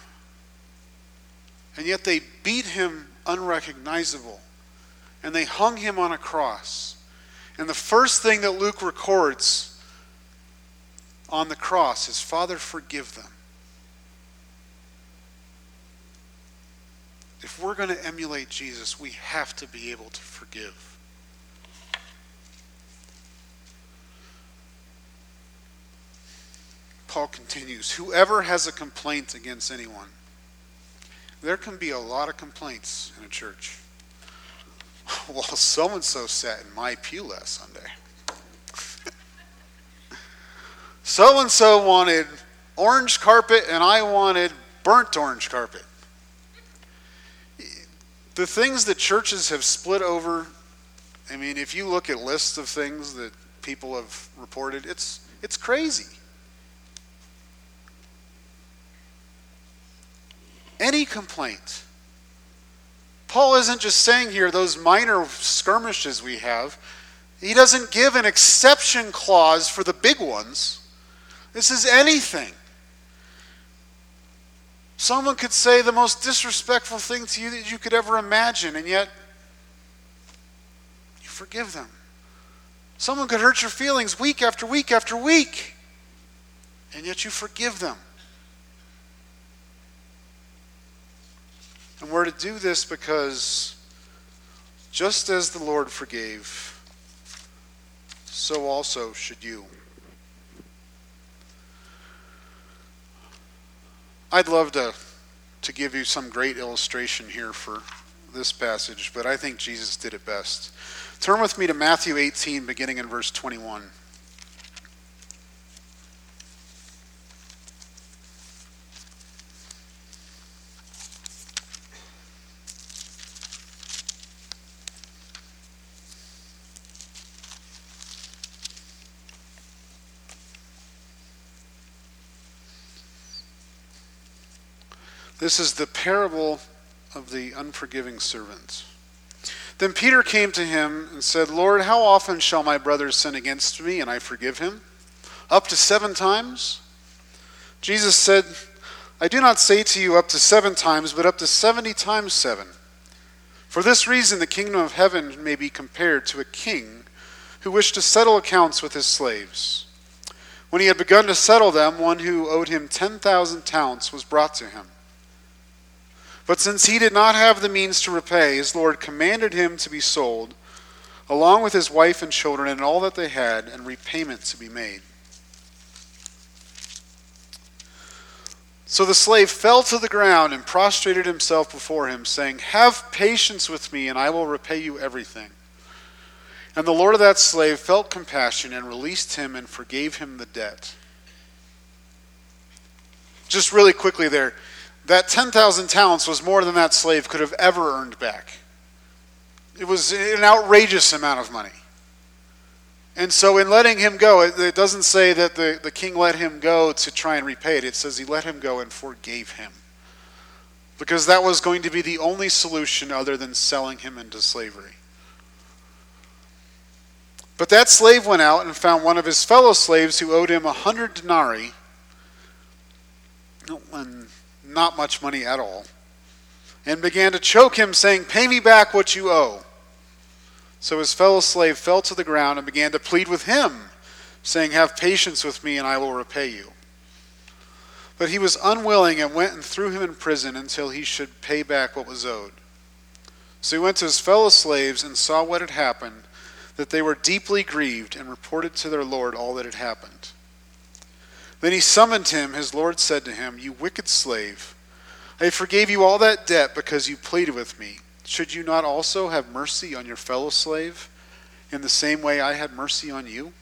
And 1.77 1.87
yet 1.87 2.03
they 2.03 2.23
beat 2.43 2.65
him 2.65 3.09
unrecognizable. 3.27 4.41
And 5.23 5.35
they 5.35 5.45
hung 5.45 5.77
him 5.77 5.99
on 5.99 6.13
a 6.13 6.19
cross. 6.19 6.97
And 7.59 7.69
the 7.69 7.75
first 7.75 8.23
thing 8.23 8.41
that 8.41 8.53
Luke 8.53 8.81
records 8.81 9.76
on 11.29 11.49
the 11.49 11.57
cross 11.57 12.09
is 12.09 12.21
Father, 12.21 12.57
forgive 12.57 13.15
them. 13.15 13.33
If 17.43 17.63
we're 17.63 17.75
going 17.75 17.91
to 17.91 18.07
emulate 18.07 18.49
Jesus, 18.49 18.99
we 18.99 19.11
have 19.11 19.55
to 19.57 19.67
be 19.69 19.91
able 19.91 20.11
to 20.11 20.21
forgive. 20.21 20.97
Paul 27.09 27.29
continues 27.29 27.93
Whoever 27.93 28.43
has 28.43 28.67
a 28.67 28.73
complaint 28.73 29.35
against 29.35 29.71
anyone, 29.71 30.09
there 31.41 31.57
can 31.57 31.77
be 31.77 31.91
a 31.91 31.99
lot 31.99 32.29
of 32.29 32.37
complaints 32.37 33.13
in 33.19 33.25
a 33.25 33.29
church. 33.29 33.79
Well, 35.29 35.43
so 35.43 35.89
and 35.91 36.03
so 36.03 36.27
sat 36.27 36.63
in 36.63 36.75
my 36.75 36.97
pew 36.97 37.23
last 37.23 37.61
Sunday. 37.61 37.91
So 41.09 41.41
and 41.41 41.49
so 41.49 41.87
wanted 41.87 42.27
orange 42.75 43.21
carpet, 43.21 43.63
and 43.71 43.83
I 43.83 44.03
wanted 44.03 44.51
burnt 44.83 45.17
orange 45.17 45.49
carpet. 45.49 45.85
The 48.35 48.47
things 48.47 48.85
that 48.87 48.99
churches 48.99 49.49
have 49.49 49.65
split 49.65 50.03
over, 50.03 50.49
I 51.31 51.37
mean, 51.37 51.57
if 51.57 51.75
you 51.75 51.87
look 51.87 52.11
at 52.11 52.19
lists 52.19 52.59
of 52.59 52.69
things 52.69 53.15
that 53.15 53.31
people 53.63 53.95
have 53.95 54.29
reported, 54.37 54.85
it's, 54.85 55.27
it's 55.43 55.57
crazy. 55.57 56.17
any 60.81 61.05
complaint. 61.05 61.85
Paul 63.29 63.57
isn't 63.57 63.81
just 63.81 63.99
saying 64.03 64.31
here 64.31 64.51
those 64.51 64.77
minor 64.77 65.25
skirmishes 65.27 66.23
we 66.23 66.39
have. 66.39 66.79
He 67.41 67.55
doesn't 67.55 67.91
give 67.91 68.17
an 68.17 68.25
exception 68.25 69.13
clause 69.13 69.69
for 69.69 69.85
the 69.85 69.93
big 69.93 70.21
ones. 70.21 70.86
This 71.57 71.71
is 71.71 71.87
anything. 71.87 72.53
Someone 74.99 75.37
could 75.37 75.55
say 75.55 75.81
the 75.81 75.91
most 75.91 76.23
disrespectful 76.23 76.99
thing 76.99 77.25
to 77.25 77.41
you 77.41 77.49
that 77.49 77.73
you 77.73 77.79
could 77.79 77.95
ever 77.95 78.19
imagine, 78.19 78.77
and 78.77 78.87
yet 78.87 79.09
you 81.23 81.29
forgive 81.31 81.73
them. 81.73 81.89
Someone 82.99 83.27
could 83.27 83.41
hurt 83.41 83.63
your 83.63 83.71
feelings 83.71 84.21
week 84.21 84.43
after 84.43 84.67
week 84.67 84.93
after 84.93 85.17
week, 85.17 85.77
and 86.95 87.07
yet 87.07 87.25
you 87.25 87.31
forgive 87.31 87.79
them. 87.79 87.97
And 92.03 92.11
we're 92.11 92.27
to 92.27 92.33
do 92.33 92.59
this 92.59 92.85
because 92.85 93.77
just 94.93 95.31
as 95.31 95.49
the 95.49 95.65
Lord 95.65 95.91
forgave, 95.91 96.79
so 98.27 98.67
also 98.67 99.15
should 99.15 99.43
you. 99.43 99.65
I'd 104.37 104.49
love 104.49 104.73
to, 104.73 104.93
to 105.63 105.73
give 105.73 105.95
you 105.95 106.05
some 106.05 106.29
great 106.29 106.59
illustration 106.59 107.27
here 107.27 107.55
for 107.55 107.81
this 108.35 108.53
passage, 108.53 109.13
but 109.15 109.25
I 109.25 109.35
think 109.35 109.57
Jesus 109.57 109.97
did 109.97 110.13
it 110.13 110.27
best. 110.27 110.75
Turn 111.23 111.41
with 111.41 111.57
me 111.57 111.67
to 111.67 111.73
Matthew 111.73 112.19
18, 112.19 112.67
beginning 112.67 112.99
in 112.99 113.07
verse 113.07 113.31
21. 113.31 113.85
This 135.39 135.61
is 135.61 135.75
the 135.75 135.87
parable 135.87 136.61
of 137.15 137.31
the 137.31 137.53
unforgiving 137.53 138.19
servant. 138.19 138.85
Then 139.79 139.93
Peter 139.93 140.23
came 140.23 140.53
to 140.53 140.65
him 140.65 141.09
and 141.13 141.23
said, 141.23 141.51
Lord, 141.51 141.83
how 141.83 142.01
often 142.01 142.41
shall 142.41 142.63
my 142.63 142.79
brother 142.79 143.11
sin 143.11 143.35
against 143.35 143.81
me 143.83 144.01
and 144.01 144.11
I 144.11 144.19
forgive 144.19 144.59
him? 144.59 144.81
Up 145.51 145.67
to 145.69 145.77
seven 145.77 146.15
times? 146.15 146.81
Jesus 147.83 148.17
said, 148.17 148.45
I 149.21 149.29
do 149.29 149.41
not 149.41 149.59
say 149.59 149.83
to 149.83 150.01
you 150.01 150.17
up 150.17 150.29
to 150.29 150.39
seven 150.39 150.75
times, 150.75 151.13
but 151.13 151.27
up 151.27 151.39
to 151.39 151.47
seventy 151.47 151.93
times 151.93 152.33
seven. 152.33 152.69
For 153.69 153.83
this 153.83 154.07
reason, 154.07 154.39
the 154.39 154.47
kingdom 154.47 154.81
of 154.81 154.93
heaven 154.93 155.43
may 155.43 155.55
be 155.55 155.69
compared 155.69 156.27
to 156.27 156.41
a 156.41 156.45
king 156.45 157.05
who 157.61 157.71
wished 157.71 157.95
to 157.95 158.03
settle 158.03 158.37
accounts 158.37 158.83
with 158.83 158.95
his 158.95 159.07
slaves. 159.07 159.87
When 160.71 160.81
he 160.81 160.89
had 160.89 160.99
begun 160.99 161.27
to 161.27 161.35
settle 161.35 161.71
them, 161.71 161.99
one 161.99 162.21
who 162.21 162.49
owed 162.49 162.69
him 162.69 162.89
10,000 162.89 163.65
talents 163.65 164.13
was 164.13 164.25
brought 164.25 164.55
to 164.55 164.67
him. 164.67 164.87
But 166.47 166.61
since 166.61 166.87
he 166.87 166.99
did 166.99 167.13
not 167.13 167.35
have 167.35 167.61
the 167.61 167.69
means 167.69 168.01
to 168.03 168.13
repay, 168.13 168.57
his 168.57 168.75
Lord 168.75 169.01
commanded 169.01 169.53
him 169.53 169.77
to 169.79 169.91
be 169.91 170.01
sold, 170.01 170.55
along 171.29 171.63
with 171.63 171.73
his 171.73 171.91
wife 171.91 172.23
and 172.23 172.31
children 172.31 172.69
and 172.69 172.81
all 172.81 173.01
that 173.01 173.17
they 173.17 173.29
had, 173.29 173.67
and 173.67 173.85
repayment 173.85 174.43
to 174.43 174.57
be 174.57 174.69
made. 174.69 175.03
So 178.89 179.05
the 179.05 179.15
slave 179.15 179.51
fell 179.51 179.83
to 179.83 179.99
the 179.99 180.09
ground 180.09 180.55
and 180.55 180.65
prostrated 180.65 181.27
himself 181.27 181.73
before 181.73 182.09
him, 182.09 182.25
saying, 182.25 182.61
Have 182.61 183.11
patience 183.11 183.69
with 183.69 183.93
me, 183.93 184.07
and 184.07 184.17
I 184.17 184.31
will 184.31 184.47
repay 184.47 184.79
you 184.79 185.01
everything. 185.01 185.51
And 186.77 186.87
the 186.87 186.93
Lord 186.93 187.15
of 187.15 187.21
that 187.21 187.41
slave 187.41 187.81
felt 187.81 188.11
compassion 188.11 188.73
and 188.73 188.87
released 188.87 189.35
him 189.35 189.57
and 189.57 189.69
forgave 189.69 190.17
him 190.17 190.37
the 190.37 190.47
debt. 190.47 190.95
Just 193.49 193.73
really 193.73 193.93
quickly 193.93 194.29
there 194.29 194.55
that 195.07 195.29
10,000 195.29 195.89
talents 195.89 196.27
was 196.27 196.43
more 196.43 196.65
than 196.65 196.75
that 196.75 196.93
slave 196.93 197.29
could 197.29 197.41
have 197.41 197.53
ever 197.55 197.93
earned 197.93 198.19
back. 198.19 198.51
It 199.79 199.87
was 199.87 200.13
an 200.13 200.43
outrageous 200.43 201.13
amount 201.13 201.41
of 201.41 201.53
money. 201.53 201.71
And 203.15 203.33
so, 203.33 203.57
in 203.57 203.71
letting 203.71 203.99
him 203.99 204.19
go, 204.19 204.43
it, 204.43 204.59
it, 204.59 204.75
doesn't 204.75 205.05
say 205.05 205.33
that 205.33 205.55
the, 205.55 205.81
the 205.83 205.91
king 205.91 206.15
let 206.15 206.35
him 206.35 206.61
go 206.61 206.93
to 206.93 207.11
try 207.11 207.37
and 207.37 207.47
repay 207.47 207.79
it. 207.79 207.85
It 207.85 207.95
says 207.95 208.19
he 208.19 208.27
let 208.27 208.45
him 208.45 208.61
go 208.61 208.81
and 208.81 208.93
forgave 208.93 209.53
him. 209.53 209.73
Because 210.99 211.25
that 211.27 211.43
was 211.43 211.61
going 211.61 211.81
to 211.83 211.91
be 211.91 212.03
the 212.03 212.19
only 212.19 212.51
solution 212.51 213.11
other 213.11 213.37
than 213.37 213.55
selling 213.55 213.99
him 213.99 214.19
into 214.19 214.43
slavery. 214.43 214.93
But 217.59 217.71
that 217.71 217.89
slave 217.89 218.27
went 218.27 218.43
out 218.43 218.67
and 218.67 218.77
found 218.77 219.03
one 219.03 219.17
of 219.17 219.25
his 219.25 219.45
fellow 219.45 219.73
slaves 219.73 220.19
who 220.19 220.33
owed 220.33 220.51
him 220.51 220.67
a 220.67 220.73
hundred 220.73 221.15
denarii. 221.15 221.73
And 223.93 224.26
not 224.77 224.97
much 224.97 225.21
money 225.21 225.45
at 225.45 225.59
all, 225.59 225.85
and 226.85 227.03
began 227.03 227.33
to 227.33 227.41
choke 227.41 227.77
him, 227.77 227.93
saying, 227.93 228.27
Pay 228.27 228.47
me 228.47 228.61
back 228.61 228.95
what 228.95 229.17
you 229.17 229.31
owe. 229.31 229.65
So 230.79 231.01
his 231.01 231.13
fellow 231.13 231.41
slave 231.41 231.79
fell 231.79 232.03
to 232.03 232.15
the 232.15 232.23
ground 232.23 232.61
and 232.61 232.67
began 232.67 232.93
to 232.93 233.01
plead 233.01 233.27
with 233.27 233.47
him, 233.47 233.91
saying, 234.45 234.71
Have 234.71 234.97
patience 234.97 235.43
with 235.43 235.65
me, 235.65 235.79
and 235.79 235.87
I 235.87 235.99
will 235.99 236.13
repay 236.13 236.49
you. 236.49 236.71
But 238.19 238.29
he 238.29 238.39
was 238.39 238.57
unwilling 238.63 239.21
and 239.21 239.35
went 239.35 239.55
and 239.55 239.65
threw 239.65 239.91
him 239.91 240.03
in 240.03 240.15
prison 240.15 240.55
until 240.55 240.91
he 240.91 241.03
should 241.03 241.41
pay 241.41 241.63
back 241.63 241.97
what 241.97 242.07
was 242.07 242.25
owed. 242.25 242.53
So 243.61 243.77
he 243.77 243.83
went 243.83 243.97
to 243.99 244.05
his 244.05 244.21
fellow 244.21 244.49
slaves 244.49 245.03
and 245.03 245.17
saw 245.17 245.43
what 245.43 245.61
had 245.61 245.71
happened, 245.71 246.23
that 246.77 246.91
they 246.91 247.03
were 247.03 247.15
deeply 247.17 247.63
grieved, 247.63 248.15
and 248.15 248.31
reported 248.31 248.77
to 248.77 248.89
their 248.89 249.05
Lord 249.05 249.35
all 249.35 249.55
that 249.55 249.65
had 249.65 249.75
happened. 249.75 250.31
Then 251.61 251.73
he 251.73 251.81
summoned 251.81 252.29
him. 252.29 252.53
His 252.53 252.75
Lord 252.75 253.01
said 253.01 253.25
to 253.25 253.33
him, 253.33 253.59
You 253.59 253.73
wicked 253.73 254.09
slave, 254.09 254.75
I 255.41 255.51
forgave 255.51 255.91
you 255.91 256.03
all 256.03 256.19
that 256.19 256.47
debt 256.47 256.75
because 256.75 257.09
you 257.09 257.17
pleaded 257.17 257.55
with 257.55 257.79
me. 257.79 257.99
Should 258.25 258.55
you 258.55 258.63
not 258.63 258.85
also 258.85 259.29
have 259.29 259.51
mercy 259.51 259.95
on 259.95 260.07
your 260.07 260.17
fellow 260.17 260.51
slave 260.51 261.09
in 261.71 261.81
the 261.81 261.89
same 261.89 262.23
way 262.23 262.41
I 262.41 262.55
had 262.55 262.73
mercy 262.73 263.11
on 263.11 263.27
you? 263.27 263.53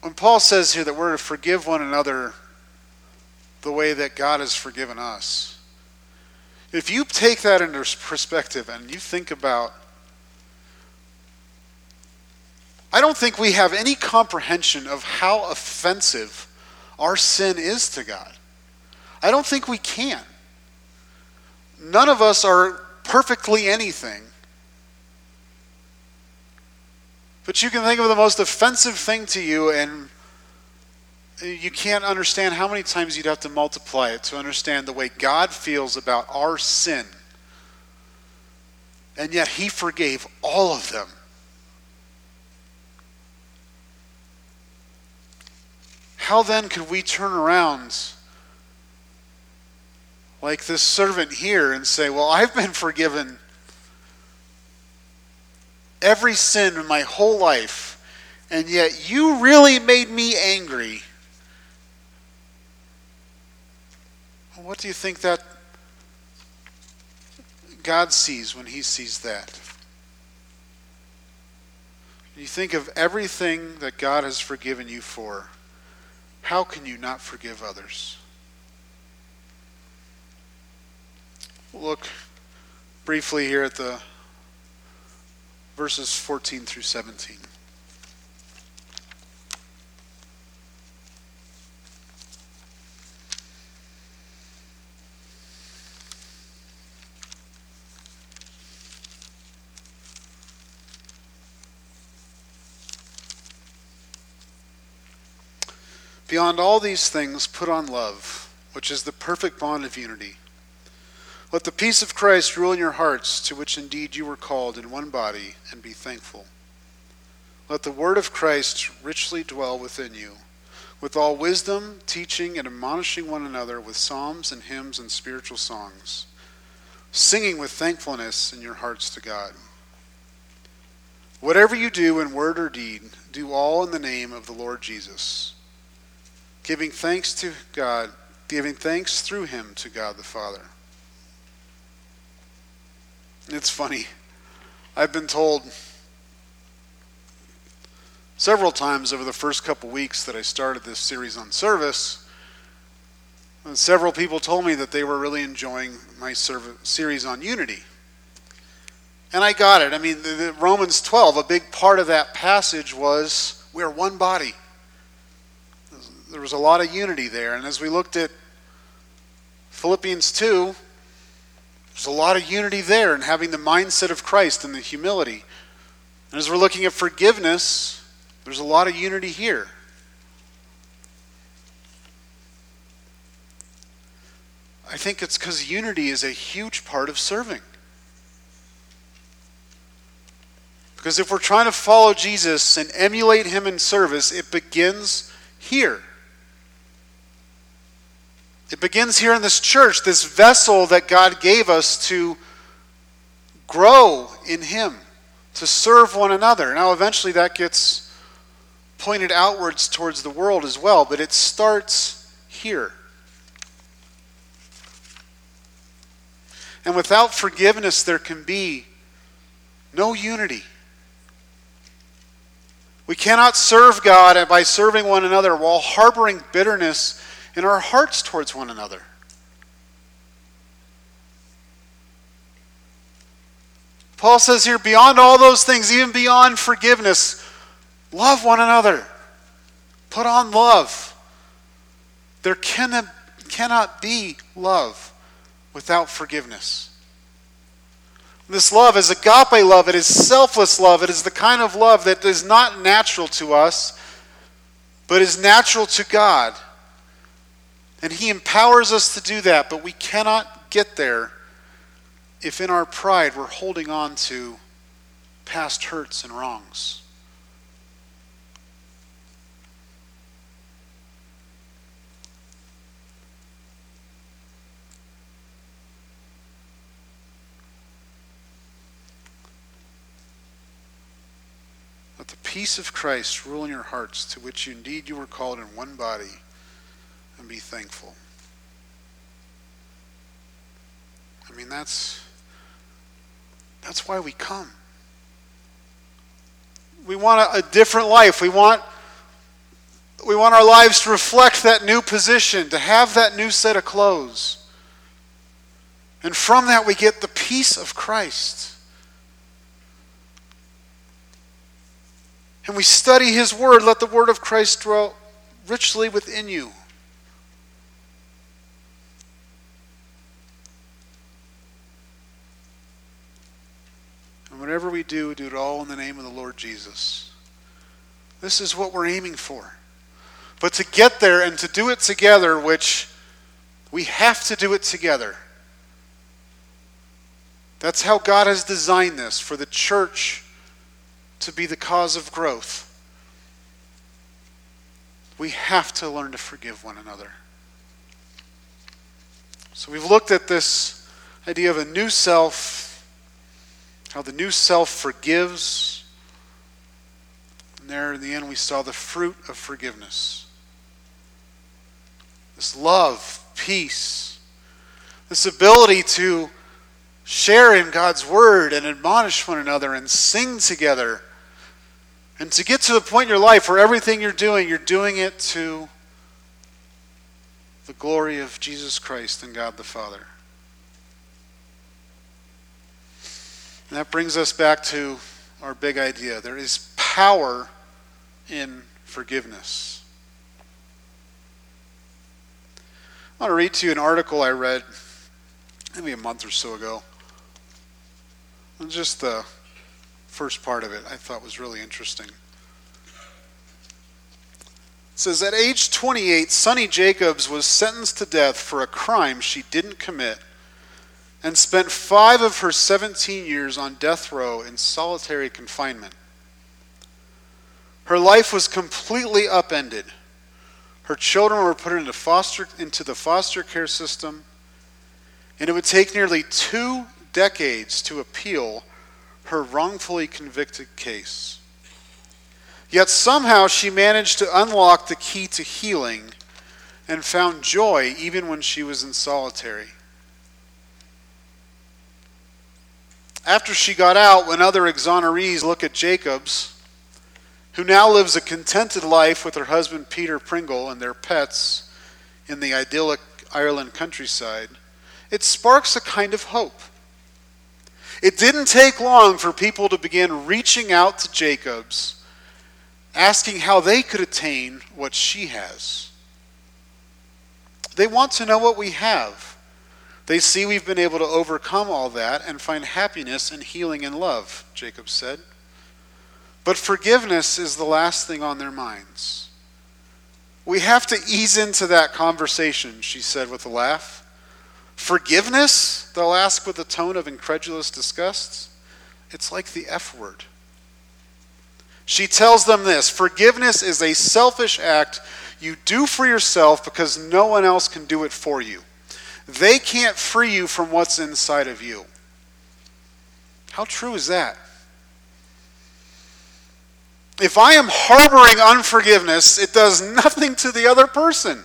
When 0.00 0.14
Paul 0.14 0.38
says 0.38 0.74
here 0.74 0.84
that 0.84 0.94
we're 0.94 1.12
to 1.12 1.18
forgive 1.18 1.66
one 1.66 1.82
another 1.82 2.34
the 3.62 3.72
way 3.72 3.92
that 3.92 4.14
God 4.14 4.38
has 4.40 4.54
forgiven 4.54 4.98
us, 4.98 5.58
if 6.72 6.90
you 6.90 7.04
take 7.04 7.40
that 7.42 7.60
into 7.62 7.78
perspective 7.98 8.68
and 8.68 8.90
you 8.90 8.98
think 8.98 9.30
about 9.30 9.72
I 12.92 13.00
don't 13.00 13.16
think 13.16 13.38
we 13.38 13.52
have 13.52 13.72
any 13.72 13.94
comprehension 13.94 14.86
of 14.86 15.02
how 15.02 15.50
offensive 15.50 16.46
our 16.98 17.16
sin 17.16 17.58
is 17.58 17.90
to 17.90 18.04
God. 18.04 18.32
I 19.22 19.30
don't 19.30 19.44
think 19.44 19.68
we 19.68 19.78
can. 19.78 20.22
None 21.80 22.08
of 22.08 22.22
us 22.22 22.44
are 22.44 22.82
perfectly 23.04 23.68
anything. 23.68 24.22
But 27.44 27.62
you 27.62 27.70
can 27.70 27.82
think 27.84 28.00
of 28.00 28.08
the 28.08 28.16
most 28.16 28.40
offensive 28.40 28.96
thing 28.96 29.26
to 29.26 29.40
you, 29.40 29.70
and 29.70 30.08
you 31.42 31.70
can't 31.70 32.02
understand 32.02 32.54
how 32.54 32.66
many 32.66 32.82
times 32.82 33.16
you'd 33.16 33.26
have 33.26 33.40
to 33.40 33.48
multiply 33.48 34.10
it 34.10 34.24
to 34.24 34.36
understand 34.36 34.86
the 34.86 34.92
way 34.92 35.10
God 35.10 35.50
feels 35.50 35.96
about 35.96 36.26
our 36.28 36.58
sin. 36.58 37.06
And 39.16 39.32
yet, 39.32 39.48
He 39.48 39.68
forgave 39.68 40.26
all 40.42 40.74
of 40.74 40.90
them. 40.90 41.08
How 46.26 46.42
then 46.42 46.68
could 46.68 46.90
we 46.90 47.02
turn 47.02 47.32
around 47.32 47.96
like 50.42 50.66
this 50.66 50.82
servant 50.82 51.34
here 51.34 51.72
and 51.72 51.86
say, 51.86 52.10
Well, 52.10 52.28
I've 52.28 52.52
been 52.52 52.72
forgiven 52.72 53.38
every 56.02 56.34
sin 56.34 56.74
in 56.74 56.88
my 56.88 57.02
whole 57.02 57.38
life, 57.38 58.02
and 58.50 58.68
yet 58.68 59.08
you 59.08 59.40
really 59.40 59.78
made 59.78 60.10
me 60.10 60.34
angry? 60.36 61.02
What 64.56 64.78
do 64.78 64.88
you 64.88 64.94
think 64.94 65.20
that 65.20 65.44
God 67.84 68.12
sees 68.12 68.56
when 68.56 68.66
He 68.66 68.82
sees 68.82 69.20
that? 69.20 69.60
You 72.36 72.48
think 72.48 72.74
of 72.74 72.90
everything 72.96 73.78
that 73.78 73.96
God 73.96 74.24
has 74.24 74.40
forgiven 74.40 74.88
you 74.88 75.00
for 75.00 75.50
how 76.46 76.62
can 76.62 76.86
you 76.86 76.96
not 76.96 77.20
forgive 77.20 77.60
others? 77.60 78.18
look 81.74 82.06
briefly 83.04 83.46
here 83.46 83.62
at 83.62 83.74
the 83.74 84.00
verses 85.76 86.18
14 86.18 86.60
through 86.60 86.82
17. 86.82 87.36
Beyond 106.28 106.58
all 106.58 106.80
these 106.80 107.08
things, 107.08 107.46
put 107.46 107.68
on 107.68 107.86
love, 107.86 108.52
which 108.72 108.90
is 108.90 109.04
the 109.04 109.12
perfect 109.12 109.60
bond 109.60 109.84
of 109.84 109.96
unity. 109.96 110.36
Let 111.52 111.62
the 111.62 111.70
peace 111.70 112.02
of 112.02 112.16
Christ 112.16 112.56
rule 112.56 112.72
in 112.72 112.80
your 112.80 112.92
hearts, 112.92 113.40
to 113.46 113.54
which 113.54 113.78
indeed 113.78 114.16
you 114.16 114.26
were 114.26 114.36
called 114.36 114.76
in 114.76 114.90
one 114.90 115.10
body, 115.10 115.54
and 115.70 115.80
be 115.80 115.92
thankful. 115.92 116.46
Let 117.68 117.84
the 117.84 117.92
word 117.92 118.18
of 118.18 118.32
Christ 118.32 118.90
richly 119.04 119.44
dwell 119.44 119.78
within 119.78 120.14
you, 120.14 120.32
with 121.00 121.16
all 121.16 121.36
wisdom, 121.36 122.00
teaching 122.06 122.58
and 122.58 122.66
admonishing 122.66 123.30
one 123.30 123.46
another 123.46 123.80
with 123.80 123.96
psalms 123.96 124.50
and 124.50 124.64
hymns 124.64 124.98
and 124.98 125.12
spiritual 125.12 125.56
songs, 125.56 126.26
singing 127.12 127.56
with 127.56 127.70
thankfulness 127.70 128.52
in 128.52 128.60
your 128.60 128.74
hearts 128.74 129.10
to 129.10 129.20
God. 129.20 129.52
Whatever 131.38 131.76
you 131.76 131.88
do 131.88 132.18
in 132.18 132.32
word 132.32 132.58
or 132.58 132.68
deed, 132.68 133.02
do 133.30 133.52
all 133.52 133.84
in 133.84 133.92
the 133.92 133.98
name 134.00 134.32
of 134.32 134.46
the 134.46 134.52
Lord 134.52 134.82
Jesus 134.82 135.55
giving 136.66 136.90
thanks 136.90 137.32
to 137.32 137.52
God, 137.72 138.10
giving 138.48 138.74
thanks 138.74 139.22
through 139.22 139.44
him 139.44 139.72
to 139.76 139.88
God 139.88 140.16
the 140.16 140.24
Father. 140.24 140.62
It's 143.48 143.70
funny. 143.70 144.06
I've 144.96 145.12
been 145.12 145.28
told 145.28 145.62
several 148.36 148.72
times 148.72 149.12
over 149.12 149.22
the 149.22 149.32
first 149.32 149.62
couple 149.62 149.88
weeks 149.90 150.24
that 150.24 150.34
I 150.34 150.42
started 150.42 150.82
this 150.82 150.98
series 150.98 151.36
on 151.36 151.52
service. 151.52 152.28
Several 153.74 154.10
people 154.10 154.40
told 154.40 154.64
me 154.64 154.74
that 154.74 154.90
they 154.90 155.04
were 155.04 155.18
really 155.18 155.42
enjoying 155.42 155.92
my 156.18 156.32
series 156.32 157.24
on 157.24 157.42
unity. 157.42 157.84
And 159.32 159.44
I 159.44 159.52
got 159.52 159.82
it. 159.82 159.92
I 159.92 159.98
mean, 159.98 160.22
the, 160.22 160.30
the 160.30 160.52
Romans 160.54 161.00
12, 161.00 161.36
a 161.36 161.44
big 161.44 161.70
part 161.70 162.00
of 162.00 162.08
that 162.08 162.34
passage 162.34 162.92
was 162.92 163.64
we 163.72 163.84
are 163.84 163.90
one 163.90 164.18
body 164.18 164.54
there 166.36 166.42
was 166.42 166.52
a 166.52 166.58
lot 166.58 166.82
of 166.82 166.94
unity 166.94 167.28
there. 167.28 167.54
And 167.54 167.64
as 167.64 167.80
we 167.80 167.88
looked 167.88 168.14
at 168.14 168.30
Philippians 169.70 170.32
2, 170.32 170.74
there's 171.94 172.04
a 172.04 172.10
lot 172.10 172.36
of 172.36 172.50
unity 172.50 172.82
there 172.82 173.14
in 173.14 173.22
having 173.22 173.52
the 173.52 173.56
mindset 173.56 174.10
of 174.10 174.22
Christ 174.22 174.62
and 174.62 174.74
the 174.74 174.80
humility. 174.80 175.44
And 176.30 176.38
as 176.38 176.50
we're 176.50 176.58
looking 176.58 176.84
at 176.84 176.92
forgiveness, 176.92 178.06
there's 178.44 178.58
a 178.58 178.64
lot 178.64 178.86
of 178.86 178.94
unity 178.94 179.30
here. 179.30 179.68
I 184.92 184.98
think 184.98 185.22
it's 185.22 185.38
because 185.38 185.70
unity 185.70 186.10
is 186.10 186.22
a 186.22 186.32
huge 186.32 186.84
part 186.84 187.08
of 187.08 187.18
serving. 187.18 187.62
Because 190.96 191.18
if 191.18 191.30
we're 191.30 191.38
trying 191.38 191.64
to 191.64 191.72
follow 191.72 192.12
Jesus 192.12 192.76
and 192.76 192.90
emulate 192.94 193.46
him 193.46 193.66
in 193.66 193.78
service, 193.78 194.32
it 194.32 194.50
begins 194.50 195.32
here. 195.58 196.02
It 198.70 198.80
begins 198.80 199.18
here 199.18 199.32
in 199.32 199.42
this 199.42 199.60
church, 199.60 200.02
this 200.02 200.24
vessel 200.24 200.86
that 200.86 201.06
God 201.06 201.40
gave 201.40 201.68
us 201.68 202.08
to 202.08 202.36
grow 203.66 204.28
in 204.46 204.62
Him, 204.62 204.96
to 205.54 205.66
serve 205.66 206.16
one 206.16 206.32
another. 206.32 206.74
Now, 206.74 206.92
eventually, 206.92 207.32
that 207.34 207.54
gets 207.54 208.12
pointed 208.98 209.30
outwards 209.30 209.88
towards 209.88 210.22
the 210.22 210.30
world 210.30 210.64
as 210.64 210.78
well, 210.78 211.04
but 211.04 211.20
it 211.20 211.32
starts 211.32 212.34
here. 212.48 212.92
And 216.84 216.96
without 216.96 217.34
forgiveness, 217.34 218.02
there 218.02 218.18
can 218.18 218.42
be 218.42 218.86
no 219.92 220.12
unity. 220.12 220.62
We 223.06 223.14
cannot 223.14 223.56
serve 223.56 224.02
God 224.02 224.48
by 224.48 224.64
serving 224.64 225.06
one 225.06 225.24
another 225.24 225.54
while 225.54 225.78
harboring 225.78 226.42
bitterness 226.52 227.22
in 227.56 227.64
our 227.64 227.80
hearts 227.80 228.22
towards 228.22 228.54
one 228.54 228.70
another. 228.70 229.02
Paul 234.18 234.38
says 234.38 234.64
here, 234.64 234.78
beyond 234.78 235.18
all 235.18 235.38
those 235.38 235.64
things, 235.64 235.92
even 235.92 236.12
beyond 236.12 236.58
forgiveness, 236.58 237.42
love 238.12 238.44
one 238.44 238.60
another. 238.60 239.04
Put 240.10 240.26
on 240.26 240.50
love. 240.50 241.14
There 242.42 242.54
cannot, 242.54 243.06
cannot 243.48 244.00
be 244.00 244.36
love 244.54 245.12
without 245.74 246.08
forgiveness. 246.08 246.90
This 248.48 248.72
love 248.72 248.96
is 248.96 249.10
agape 249.10 249.64
love. 249.64 249.88
It 249.88 249.94
is 249.96 250.06
selfless 250.06 250.78
love. 250.78 251.02
It 251.02 251.10
is 251.10 251.22
the 251.22 251.30
kind 251.30 251.60
of 251.60 251.74
love 251.74 252.04
that 252.04 252.24
is 252.24 252.44
not 252.44 252.80
natural 252.80 253.26
to 253.28 253.52
us, 253.52 253.98
but 255.08 255.20
is 255.20 255.40
natural 255.40 255.86
to 255.86 256.04
God. 256.04 256.54
And 258.02 258.12
He 258.12 258.28
empowers 258.28 258.92
us 258.92 259.14
to 259.14 259.22
do 259.22 259.40
that, 259.42 259.70
but 259.70 259.82
we 259.82 259.92
cannot 259.92 260.70
get 260.70 260.96
there 260.96 261.32
if 262.42 262.60
in 262.60 262.70
our 262.70 262.84
pride 262.84 263.34
we're 263.34 263.46
holding 263.46 263.90
on 263.90 264.14
to 264.14 264.56
past 265.44 265.84
hurts 265.84 266.22
and 266.22 266.32
wrongs. 266.32 267.02
Let 282.18 282.28
the 282.28 282.36
peace 282.38 282.78
of 282.78 282.92
Christ 282.92 283.46
rule 283.46 283.64
in 283.64 283.70
your 283.70 283.82
hearts, 283.82 284.24
to 284.34 284.40
which 284.40 284.68
indeed 284.68 285.08
you 285.08 285.16
were 285.16 285.26
called 285.26 285.58
in 285.58 285.64
one 285.74 285.96
body 285.96 286.40
and 287.46 287.50
be 287.52 287.60
thankful. 287.60 288.12
I 291.48 291.56
mean, 291.56 291.68
that's 291.68 292.20
that's 293.82 294.08
why 294.08 294.18
we 294.18 294.32
come. 294.32 294.68
We 297.06 297.14
want 297.14 297.40
a, 297.40 297.58
a 297.58 297.62
different 297.70 298.08
life. 298.08 298.42
We 298.42 298.48
want 298.48 298.82
we 300.26 300.34
want 300.34 300.56
our 300.56 300.64
lives 300.64 301.02
to 301.02 301.10
reflect 301.10 301.62
that 301.62 301.84
new 301.84 302.02
position, 302.02 302.68
to 302.70 302.78
have 302.78 303.14
that 303.14 303.36
new 303.36 303.52
set 303.52 303.76
of 303.76 303.84
clothes. 303.84 304.66
And 306.24 306.36
from 306.36 306.66
that, 306.66 306.84
we 306.84 306.96
get 306.96 307.20
the 307.20 307.28
peace 307.28 307.76
of 307.76 307.94
Christ. 307.94 308.74
And 312.66 312.76
we 312.76 312.82
study 312.82 313.30
His 313.30 313.54
Word. 313.54 313.84
Let 313.84 314.00
the 314.00 314.06
Word 314.06 314.28
of 314.28 314.40
Christ 314.40 314.82
dwell 314.82 315.14
richly 315.68 316.08
within 316.08 316.48
you. 316.48 316.72
And 324.56 324.62
whatever 324.62 324.88
we 324.88 324.95
do, 325.08 325.34
do 325.34 325.46
it 325.46 325.54
all 325.54 325.82
in 325.82 325.88
the 325.88 325.96
name 325.96 326.18
of 326.18 326.24
the 326.24 326.30
Lord 326.30 326.56
Jesus. 326.56 327.30
This 328.40 328.60
is 328.60 328.76
what 328.76 328.92
we're 328.92 329.06
aiming 329.06 329.34
for. 329.34 329.74
But 330.60 330.72
to 330.74 330.84
get 330.84 331.20
there 331.20 331.42
and 331.42 331.58
to 331.58 331.68
do 331.68 331.90
it 331.90 332.00
together, 332.00 332.58
which 332.58 333.08
we 333.90 334.04
have 334.04 334.44
to 334.44 334.56
do 334.56 334.72
it 334.72 334.82
together. 334.82 335.36
That's 337.80 338.02
how 338.02 338.18
God 338.18 338.46
has 338.46 338.64
designed 338.64 339.18
this 339.18 339.38
for 339.38 339.56
the 339.56 339.66
church 339.66 340.44
to 341.40 341.52
be 341.52 341.66
the 341.66 341.76
cause 341.76 342.16
of 342.16 342.32
growth. 342.32 342.82
We 345.38 345.50
have 345.50 345.92
to 345.94 346.08
learn 346.08 346.32
to 346.32 346.38
forgive 346.38 346.82
one 346.82 346.96
another. 346.96 347.32
So 349.74 349.92
we've 349.92 350.08
looked 350.08 350.30
at 350.30 350.48
this 350.48 351.06
idea 351.46 351.70
of 351.70 351.76
a 351.76 351.84
new 351.84 352.08
self 352.08 352.85
how 354.16 354.22
the 354.22 354.32
new 354.32 354.50
self 354.50 354.88
forgives. 354.88 356.02
And 357.78 357.90
there 357.90 358.14
in 358.14 358.22
the 358.22 358.32
end, 358.32 358.48
we 358.48 358.54
saw 358.54 358.80
the 358.80 358.94
fruit 358.94 359.36
of 359.46 359.58
forgiveness. 359.58 360.46
This 362.54 362.74
love, 362.74 363.44
peace, 363.56 364.40
this 365.28 365.44
ability 365.44 366.02
to 366.02 366.48
share 367.24 367.74
in 367.74 367.90
God's 367.90 368.26
word 368.26 368.72
and 368.72 368.86
admonish 368.86 369.46
one 369.46 369.58
another 369.58 369.92
and 369.92 370.08
sing 370.08 370.60
together. 370.60 371.20
And 372.38 372.50
to 372.52 372.64
get 372.64 372.80
to 372.82 372.94
the 372.94 373.02
point 373.02 373.24
in 373.24 373.36
your 373.36 373.44
life 373.44 373.68
where 373.68 373.78
everything 373.78 374.22
you're 374.22 374.32
doing, 374.32 374.66
you're 374.66 374.78
doing 374.78 375.18
it 375.18 375.38
to 375.40 375.90
the 377.84 377.92
glory 377.92 378.38
of 378.38 378.58
Jesus 378.60 378.98
Christ 378.98 379.42
and 379.42 379.54
God 379.54 379.76
the 379.76 379.84
Father. 379.84 380.26
And 383.88 383.98
that 383.98 384.10
brings 384.10 384.36
us 384.36 384.52
back 384.52 384.82
to 384.84 385.18
our 385.62 385.74
big 385.74 385.96
idea. 385.96 386.40
There 386.40 386.56
is 386.56 386.92
power 386.96 387.68
in 388.48 388.82
forgiveness. 389.04 390.04
I 393.38 393.44
want 393.44 393.50
to 393.50 393.54
read 393.54 393.74
to 393.74 393.86
you 393.86 393.92
an 393.92 393.98
article 393.98 394.42
I 394.42 394.50
read 394.50 394.82
maybe 395.94 396.12
a 396.12 396.16
month 396.16 396.44
or 396.44 396.50
so 396.50 396.74
ago. 396.74 397.02
Just 398.88 399.20
the 399.20 399.44
first 400.26 400.62
part 400.62 400.84
of 400.84 400.92
it 400.92 401.02
I 401.10 401.16
thought 401.16 401.42
was 401.42 401.58
really 401.60 401.80
interesting. 401.80 402.26
It 402.26 402.32
says 405.14 405.42
at 405.42 405.54
age 405.54 405.90
28, 405.90 406.50
Sunny 406.50 406.86
Jacobs 406.86 407.48
was 407.48 407.64
sentenced 407.64 408.18
to 408.18 408.26
death 408.26 408.58
for 408.58 408.82
a 408.82 408.86
crime 408.86 409.40
she 409.40 409.64
didn't 409.70 409.98
commit 409.98 410.38
and 411.42 411.56
spent 411.56 411.90
five 411.90 412.42
of 412.42 412.58
her 412.58 412.72
17 412.72 413.46
years 413.46 413.78
on 413.78 413.94
death 413.94 414.32
row 414.32 414.62
in 414.62 414.76
solitary 414.76 415.50
confinement. 415.50 416.14
Her 418.04 418.18
life 418.18 418.52
was 418.52 418.68
completely 418.68 419.48
upended. 419.48 420.06
Her 421.04 421.14
children 421.14 421.62
were 421.64 421.74
put 421.74 421.92
into, 421.92 422.12
foster, 422.12 422.68
into 422.78 423.04
the 423.04 423.14
foster 423.14 423.62
care 423.62 423.86
system, 423.86 424.44
and 425.58 425.68
it 425.68 425.72
would 425.72 425.84
take 425.84 426.14
nearly 426.14 426.44
two 426.44 427.06
decades 427.32 428.02
to 428.02 428.20
appeal 428.20 428.84
her 429.44 429.62
wrongfully 429.62 430.26
convicted 430.26 430.88
case. 430.96 431.60
Yet 432.90 433.08
somehow 433.08 433.66
she 433.66 433.90
managed 433.90 434.38
to 434.38 434.60
unlock 434.60 435.08
the 435.08 435.16
key 435.16 435.46
to 435.48 435.62
healing 435.62 436.30
and 437.08 437.24
found 437.24 437.62
joy 437.62 438.14
even 438.18 438.48
when 438.48 438.60
she 438.60 438.82
was 438.82 439.02
in 439.02 439.12
solitary. 439.12 439.88
After 443.46 443.72
she 443.74 443.94
got 443.94 444.16
out, 444.16 444.48
when 444.48 444.60
other 444.60 444.82
exonerees 444.82 445.62
look 445.62 445.84
at 445.84 445.92
Jacobs, 445.92 446.82
who 447.74 447.84
now 447.84 448.10
lives 448.10 448.34
a 448.34 448.40
contented 448.40 449.04
life 449.04 449.44
with 449.44 449.54
her 449.54 449.66
husband 449.66 450.10
Peter 450.10 450.40
Pringle 450.40 450.90
and 450.90 451.00
their 451.00 451.14
pets 451.14 451.88
in 452.48 452.58
the 452.58 452.74
idyllic 452.74 453.20
Ireland 453.52 453.94
countryside, 453.94 454.70
it 455.30 455.44
sparks 455.44 455.94
a 455.94 456.00
kind 456.00 456.34
of 456.34 456.42
hope. 456.44 456.80
It 458.20 458.36
didn't 458.36 458.66
take 458.66 458.98
long 459.00 459.38
for 459.38 459.52
people 459.52 459.88
to 459.90 459.98
begin 459.98 460.46
reaching 460.46 460.90
out 460.90 461.18
to 461.20 461.30
Jacobs, 461.30 462.24
asking 463.14 463.60
how 463.60 463.78
they 463.78 464.02
could 464.02 464.20
attain 464.20 464.80
what 464.96 465.14
she 465.14 465.46
has. 465.46 466.10
They 467.94 468.08
want 468.08 468.32
to 468.32 468.46
know 468.46 468.58
what 468.58 468.76
we 468.76 468.90
have. 468.90 469.55
They 470.26 470.40
see 470.40 470.66
we've 470.66 470.84
been 470.84 470.98
able 470.98 471.18
to 471.18 471.24
overcome 471.24 471.88
all 471.88 472.10
that 472.10 472.42
and 472.46 472.60
find 472.60 472.84
happiness 472.84 473.52
and 473.52 473.62
healing 473.62 474.04
and 474.04 474.18
love, 474.18 474.64
Jacob 474.74 475.08
said. 475.08 475.38
But 476.64 476.76
forgiveness 476.76 477.60
is 477.60 477.76
the 477.76 477.84
last 477.84 478.26
thing 478.26 478.42
on 478.42 478.58
their 478.58 478.72
minds. 478.72 479.50
We 480.64 480.80
have 480.80 481.06
to 481.06 481.18
ease 481.28 481.56
into 481.56 481.86
that 481.86 482.12
conversation, 482.12 483.00
she 483.00 483.20
said 483.20 483.48
with 483.48 483.64
a 483.64 483.68
laugh. 483.68 484.26
Forgiveness? 484.96 486.10
They'll 486.12 486.34
ask 486.34 486.66
with 486.66 486.80
a 486.80 486.84
tone 486.84 487.16
of 487.16 487.28
incredulous 487.28 487.88
disgust. 487.88 488.70
It's 489.30 489.52
like 489.52 489.66
the 489.66 489.86
F 489.88 490.18
word. 490.18 490.44
She 492.04 492.26
tells 492.26 492.64
them 492.64 492.82
this 492.82 493.08
Forgiveness 493.08 493.82
is 493.82 494.02
a 494.02 494.14
selfish 494.14 494.80
act 494.80 495.20
you 495.60 495.76
do 495.84 496.06
for 496.06 496.26
yourself 496.26 496.84
because 496.84 497.16
no 497.16 497.46
one 497.46 497.64
else 497.64 497.86
can 497.86 498.06
do 498.06 498.24
it 498.24 498.32
for 498.32 498.60
you. 498.60 498.82
They 499.48 499.78
can't 499.78 500.16
free 500.16 500.52
you 500.52 500.66
from 500.66 500.90
what's 500.90 501.18
inside 501.18 501.68
of 501.68 501.82
you. 501.82 502.06
How 503.72 503.84
true 503.84 504.14
is 504.14 504.26
that? 504.26 504.56
If 507.40 507.58
I 507.58 507.74
am 507.74 507.86
harboring 507.88 508.60
unforgiveness, 508.60 509.58
it 509.58 509.72
does 509.72 510.00
nothing 510.14 510.54
to 510.56 510.72
the 510.72 510.86
other 510.86 511.06
person, 511.06 511.62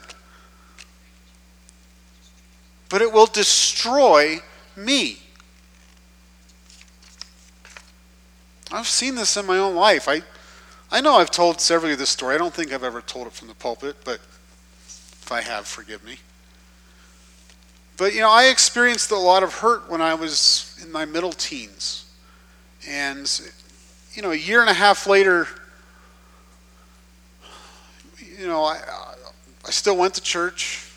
but 2.89 3.01
it 3.01 3.11
will 3.11 3.25
destroy 3.25 4.39
me. 4.75 5.19
I've 8.73 8.87
seen 8.87 9.15
this 9.15 9.35
in 9.37 9.45
my 9.45 9.57
own 9.57 9.75
life. 9.75 10.07
I, 10.07 10.21
I 10.91 11.01
know 11.01 11.15
I've 11.15 11.31
told 11.31 11.59
several 11.59 11.91
of 11.91 11.99
this 11.99 12.09
story. 12.09 12.35
I 12.35 12.37
don't 12.37 12.53
think 12.53 12.71
I've 12.71 12.83
ever 12.83 13.01
told 13.01 13.27
it 13.27 13.33
from 13.33 13.47
the 13.47 13.55
pulpit, 13.55 13.97
but 14.03 14.19
if 14.85 15.31
I 15.31 15.41
have, 15.41 15.65
forgive 15.67 16.03
me. 16.03 16.17
But, 18.01 18.15
you 18.15 18.21
know, 18.21 18.31
I 18.31 18.45
experienced 18.45 19.11
a 19.11 19.15
lot 19.15 19.43
of 19.43 19.53
hurt 19.53 19.87
when 19.87 20.01
I 20.01 20.15
was 20.15 20.75
in 20.83 20.91
my 20.91 21.05
middle 21.05 21.31
teens. 21.31 22.11
And, 22.89 23.29
you 24.15 24.23
know, 24.23 24.31
a 24.31 24.35
year 24.35 24.61
and 24.61 24.71
a 24.71 24.73
half 24.73 25.05
later, 25.05 25.47
you 28.39 28.47
know, 28.47 28.63
I, 28.63 28.81
I 29.67 29.69
still 29.69 29.95
went 29.95 30.15
to 30.15 30.21
church. 30.21 30.91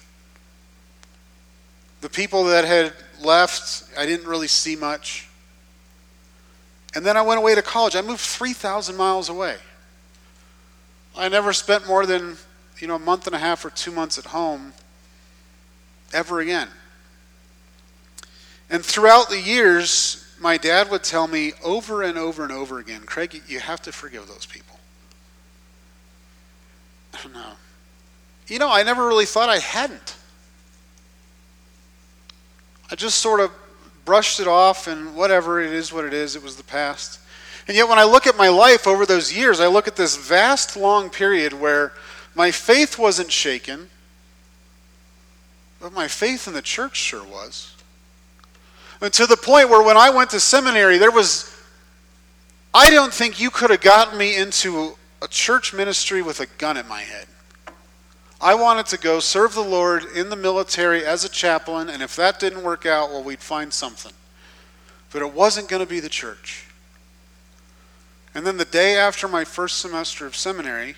The 2.01 2.09
people 2.09 2.45
that 2.45 2.65
had 2.65 2.95
left, 3.21 3.85
I 3.99 4.07
didn't 4.07 4.27
really 4.27 4.49
see 4.49 4.75
much. 4.75 5.29
And 6.95 7.05
then 7.05 7.19
I 7.19 7.21
went 7.21 7.37
away 7.37 7.55
to 7.55 7.61
college. 7.61 7.95
I 7.95 8.01
moved 8.01 8.23
3,000 8.23 8.97
miles 8.97 9.29
away. 9.29 9.59
I 11.15 11.29
never 11.29 11.53
spent 11.53 11.87
more 11.87 12.07
than, 12.07 12.39
you 12.79 12.89
know, 12.89 12.95
a 12.95 12.99
month 12.99 13.27
and 13.27 13.37
a 13.37 13.39
half 13.41 13.63
or 13.63 13.69
two 13.69 13.93
months 13.93 14.17
at 14.17 14.25
home 14.25 14.73
ever 16.15 16.41
again. 16.41 16.71
And 18.71 18.85
throughout 18.85 19.29
the 19.29 19.41
years, 19.41 20.25
my 20.41 20.57
dad 20.57 20.91
would 20.91 21.05
tell 21.05 21.27
me 21.27 21.53
over 21.63 22.03
and 22.03 22.19
over 22.19 22.43
and 22.43 22.53
over 22.53 22.79
again, 22.79 23.03
Craig, 23.03 23.43
you 23.47 23.61
have 23.61 23.83
to 23.83 23.93
forgive 23.93 24.27
those 24.27 24.47
people. 24.47 24.79
No. 27.33 27.53
You 28.49 28.59
know, 28.59 28.71
I 28.71 28.83
never 28.83 29.07
really 29.07 29.25
thought 29.25 29.49
I 29.49 29.59
hadn't. 29.59 30.17
I 32.91 32.95
just 32.95 33.21
sort 33.21 33.41
of 33.41 33.51
brushed 34.05 34.41
it 34.41 34.47
off 34.47 34.87
and 34.87 35.17
whatever, 35.17 35.61
it 35.61 35.73
is 35.73 35.93
what 35.93 36.05
it 36.05 36.13
is, 36.13 36.37
it 36.37 36.43
was 36.43 36.57
the 36.57 36.63
past. 36.63 37.21
And 37.67 37.77
yet, 37.77 37.89
when 37.89 37.99
I 37.99 38.05
look 38.05 38.27
at 38.27 38.37
my 38.37 38.49
life 38.49 38.87
over 38.87 39.07
those 39.07 39.35
years, 39.35 39.59
I 39.59 39.69
look 39.69 39.89
at 39.89 39.97
this 39.97 40.17
vast, 40.17 40.77
long 40.77 41.09
period 41.09 41.55
where 41.55 41.93
my 42.35 42.51
faith 42.51 42.99
wasn't 42.99 43.33
shaken, 43.33 43.89
but 45.81 45.93
my 45.93 46.07
faith 46.07 46.47
in 46.47 46.53
the 46.53 46.61
church 46.61 46.97
sure 46.97 47.25
was. 47.25 47.74
To 49.11 49.27
the 49.27 49.37
point 49.37 49.69
where 49.69 49.83
when 49.83 49.97
I 49.97 50.11
went 50.11 50.31
to 50.31 50.41
seminary, 50.41 50.99
there 50.99 51.11
was, 51.11 51.55
I 52.73 52.91
don't 52.91 53.13
think 53.13 53.39
you 53.39 53.51
could 53.51 53.71
have 53.71 53.83
gotten 53.83 54.17
me 54.17 54.37
into 54.37 54.97
a 55.21 55.29
church 55.29 55.75
ministry 55.75 56.23
with 56.23 56.41
a 56.41 56.47
gun 56.59 56.77
at 56.77 56.89
my 56.89 57.03
head. 57.03 57.27
I 58.41 58.55
wanted 58.55 58.87
to 58.87 58.99
go 58.99 59.21
serve 59.21 59.55
the 59.55 59.63
Lord 59.63 60.05
in 60.15 60.31
the 60.31 60.37
military 60.37 61.05
as 61.05 61.25
a 61.25 61.29
chaplain, 61.29 61.89
and 61.89 62.03
if 62.03 62.17
that 62.17 62.41
didn't 62.41 62.63
work 62.63 62.87
out, 62.87 63.11
well, 63.11 63.23
we'd 63.23 63.41
find 63.41 63.73
something. 63.73 64.13
But 65.13 65.23
it 65.23 65.33
wasn't 65.33 65.69
going 65.69 65.83
to 65.83 65.89
be 65.89 66.01
the 66.01 66.09
church. 66.09 66.67
And 68.35 68.47
then 68.47 68.57
the 68.57 68.65
day 68.65 68.97
after 68.97 69.29
my 69.29 69.45
first 69.45 69.79
semester 69.79 70.27
of 70.27 70.35
seminary, 70.35 70.97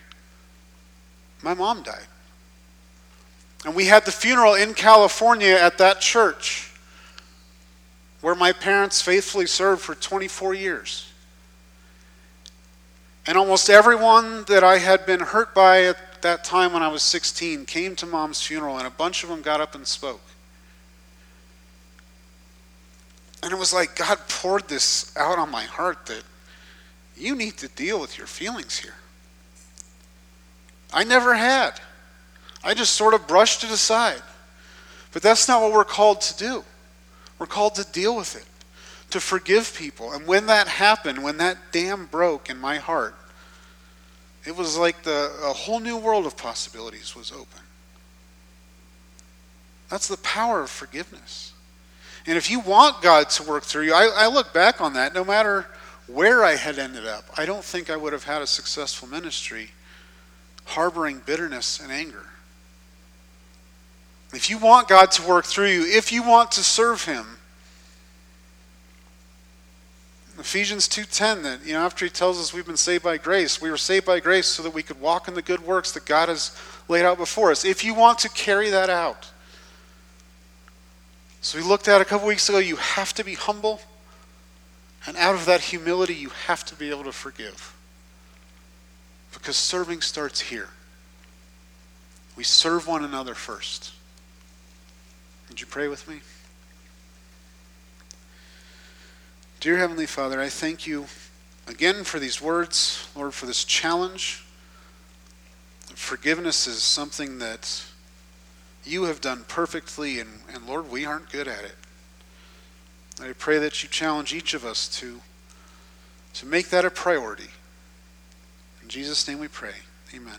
my 1.43 1.55
mom 1.55 1.83
died. 1.83 2.07
And 3.65 3.75
we 3.75 3.87
had 3.87 4.05
the 4.05 4.13
funeral 4.13 4.55
in 4.55 4.75
California 4.75 5.55
at 5.55 5.79
that 5.79 6.01
church 6.01 6.66
where 8.21 8.35
my 8.35 8.53
parents 8.53 9.01
faithfully 9.01 9.47
served 9.47 9.83
for 9.83 9.95
24 9.95 10.55
years. 10.55 11.11
And 13.27 13.37
almost 13.37 13.69
everyone 13.69 14.45
that 14.45 14.63
I 14.63 14.79
had 14.79 15.05
been 15.05 15.21
hurt 15.21 15.55
by 15.55 15.85
at 15.85 16.23
that 16.23 16.45
time 16.45 16.73
when 16.73 16.83
I 16.83 16.89
was 16.89 17.03
16 17.03 17.67
came 17.67 17.97
to 17.97 18.07
mom's 18.07 18.41
funeral, 18.41 18.79
and 18.79 18.87
a 18.87 18.91
bunch 18.91 19.23
of 19.23 19.29
them 19.29 19.43
got 19.43 19.61
up 19.61 19.75
and 19.75 19.87
spoke. 19.87 20.21
And 23.43 23.53
it 23.53 23.59
was 23.59 23.73
like 23.73 23.97
God 23.97 24.19
poured 24.29 24.69
this 24.69 25.13
out 25.17 25.39
on 25.39 25.51
my 25.51 25.65
heart 25.65 26.07
that 26.07 26.23
you 27.17 27.35
need 27.35 27.57
to 27.59 27.69
deal 27.69 28.01
with 28.01 28.19
your 28.19 28.27
feelings 28.27 28.79
here. 28.79 28.95
I 30.93 31.05
never 31.05 31.35
had. 31.35 31.81
I 32.65 32.75
just 32.75 32.95
sort 32.95 33.15
of 33.15 33.27
brushed 33.27 33.65
it 33.65 33.71
aside. 33.71 34.23
But 35.13 35.23
that's 35.23 35.49
not 35.49 35.63
what 35.63 35.73
we're 35.73 35.85
called 35.85 36.21
to 36.23 36.37
do. 36.37 36.65
We're 37.39 37.47
called 37.47 37.75
to 37.77 37.85
deal 37.93 38.17
with 38.17 38.37
it 38.37 38.47
to 39.11 39.21
forgive 39.21 39.75
people. 39.77 40.13
And 40.13 40.27
when 40.27 40.47
that 40.47 40.69
happened, 40.69 41.23
when 41.23 41.37
that 41.39 41.57
dam 41.73 42.07
broke 42.07 42.51
in 42.51 42.59
my 42.59 42.79
heart, 42.79 43.15
it 44.45 44.57
was 44.57 44.77
like 44.79 45.03
the, 45.03 45.33
a 45.43 45.53
whole 45.53 45.81
new 45.81 45.97
world 45.97 46.27
of 46.27 46.37
possibilities 46.37 47.15
was 47.15 47.33
open. 47.33 47.63
That's 49.89 50.09
the 50.09 50.17
power 50.19 50.63
of 50.63 50.71
forgiveness. 50.71 51.53
And 52.27 52.37
if 52.37 52.51
you 52.51 52.61
want 52.61 53.03
God 53.03 53.31
to 53.31 53.43
work 53.45 53.65
through 53.65 53.85
you, 53.85 53.95
I, 53.95 54.11
I 54.15 54.27
look 54.27 54.53
back 54.53 54.81
on 54.81 54.95
that, 54.95 55.15
no 55.15 55.25
matter 55.25 55.67
where 56.09 56.45
I 56.45 56.57
had 56.57 56.79
ended 56.79 57.07
up, 57.07 57.25
I 57.37 57.47
don't 57.47 57.65
think 57.65 57.91
I 57.91 57.97
would 57.97 58.13
have 58.13 58.25
had 58.25 58.43
a 58.43 58.47
successful 58.47 59.09
ministry 59.09 59.71
harboring 60.65 61.23
bitterness 61.25 61.81
and 61.81 61.93
anger. 61.93 62.27
If 64.33 64.51
you 64.51 64.59
want 64.59 64.89
God 64.89 65.11
to 65.13 65.23
work 65.23 65.45
through 65.45 65.69
you, 65.69 65.85
if 65.87 66.13
you 66.13 66.23
want 66.23 66.53
to 66.53 66.65
serve 66.65 67.05
Him, 67.05 67.27
Ephesians 70.39 70.87
2:10 70.89 71.43
that 71.43 71.65
you 71.65 71.73
know 71.73 71.85
after 71.85 72.05
he 72.05 72.11
tells 72.11 72.39
us 72.39 72.53
we've 72.53 72.67
been 72.67 72.77
saved 72.77 73.03
by 73.03 73.17
grace, 73.17 73.61
we 73.61 73.71
were 73.71 73.79
saved 73.79 74.05
by 74.05 74.21
grace 74.21 74.47
so 74.47 74.63
that 74.63 74.75
we 74.75 74.83
could 74.83 75.01
walk 75.01 75.29
in 75.29 75.35
the 75.35 75.43
good 75.43 75.61
works 75.61 75.93
that 75.93 76.05
God 76.05 76.29
has 76.29 76.55
laid 76.89 77.05
out 77.05 77.17
before 77.17 77.51
us. 77.51 77.65
If 77.65 77.83
you 77.85 77.95
want 77.95 78.19
to 78.21 78.29
carry 78.29 78.71
that 78.71 78.91
out. 78.91 79.31
So 81.41 81.59
we 81.59 81.65
looked 81.65 81.89
at 81.89 82.01
a 82.01 82.05
couple 82.05 82.27
weeks 82.27 82.49
ago, 82.49 82.59
you 82.59 82.77
have 82.77 83.15
to 83.15 83.25
be 83.25 83.35
humble. 83.35 83.81
And 85.07 85.17
out 85.17 85.37
of 85.37 85.47
that 85.47 85.61
humility, 85.61 86.15
you 86.15 86.31
have 86.31 86.65
to 86.65 86.75
be 86.75 86.91
able 86.91 87.05
to 87.05 87.13
forgive. 87.13 87.73
Because 89.33 89.57
serving 89.57 90.01
starts 90.01 90.41
here. 90.41 90.71
we 92.35 92.43
serve 92.43 92.87
one 92.87 93.05
another 93.05 93.35
first. 93.35 93.93
Would 95.57 95.63
you 95.63 95.67
pray 95.69 95.89
with 95.89 96.07
me? 96.07 96.21
Dear 99.59 99.79
Heavenly 99.79 100.05
Father, 100.05 100.39
I 100.39 100.51
thank 100.51 100.87
you 100.87 101.07
again 101.67 102.05
for 102.05 102.19
these 102.19 102.43
words, 102.43 103.09
Lord, 103.17 103.33
for 103.33 103.47
this 103.47 103.65
challenge. 103.65 104.45
Forgiveness 105.95 106.67
is 106.67 106.83
something 106.83 107.39
that 107.39 107.83
you 108.85 109.05
have 109.05 109.23
done 109.23 109.47
perfectly, 109.49 110.21
and, 110.21 110.29
and 110.53 110.67
Lord, 110.67 110.91
we 110.91 111.07
aren't 111.07 111.33
good 111.33 111.49
at 111.49 111.65
it. 111.65 111.77
I 113.19 113.33
pray 113.33 113.59
that 113.59 113.83
you 113.83 113.89
challenge 113.89 114.35
each 114.35 114.53
of 114.53 114.63
us 114.63 114.87
to, 114.99 115.23
to 116.35 116.45
make 116.45 116.69
that 116.69 116.85
a 116.85 116.91
priority. 116.91 117.49
In 118.83 118.89
Jesus' 118.89 119.27
name 119.27 119.39
we 119.39 119.49
pray. 119.49 119.77
Amen. 120.15 120.37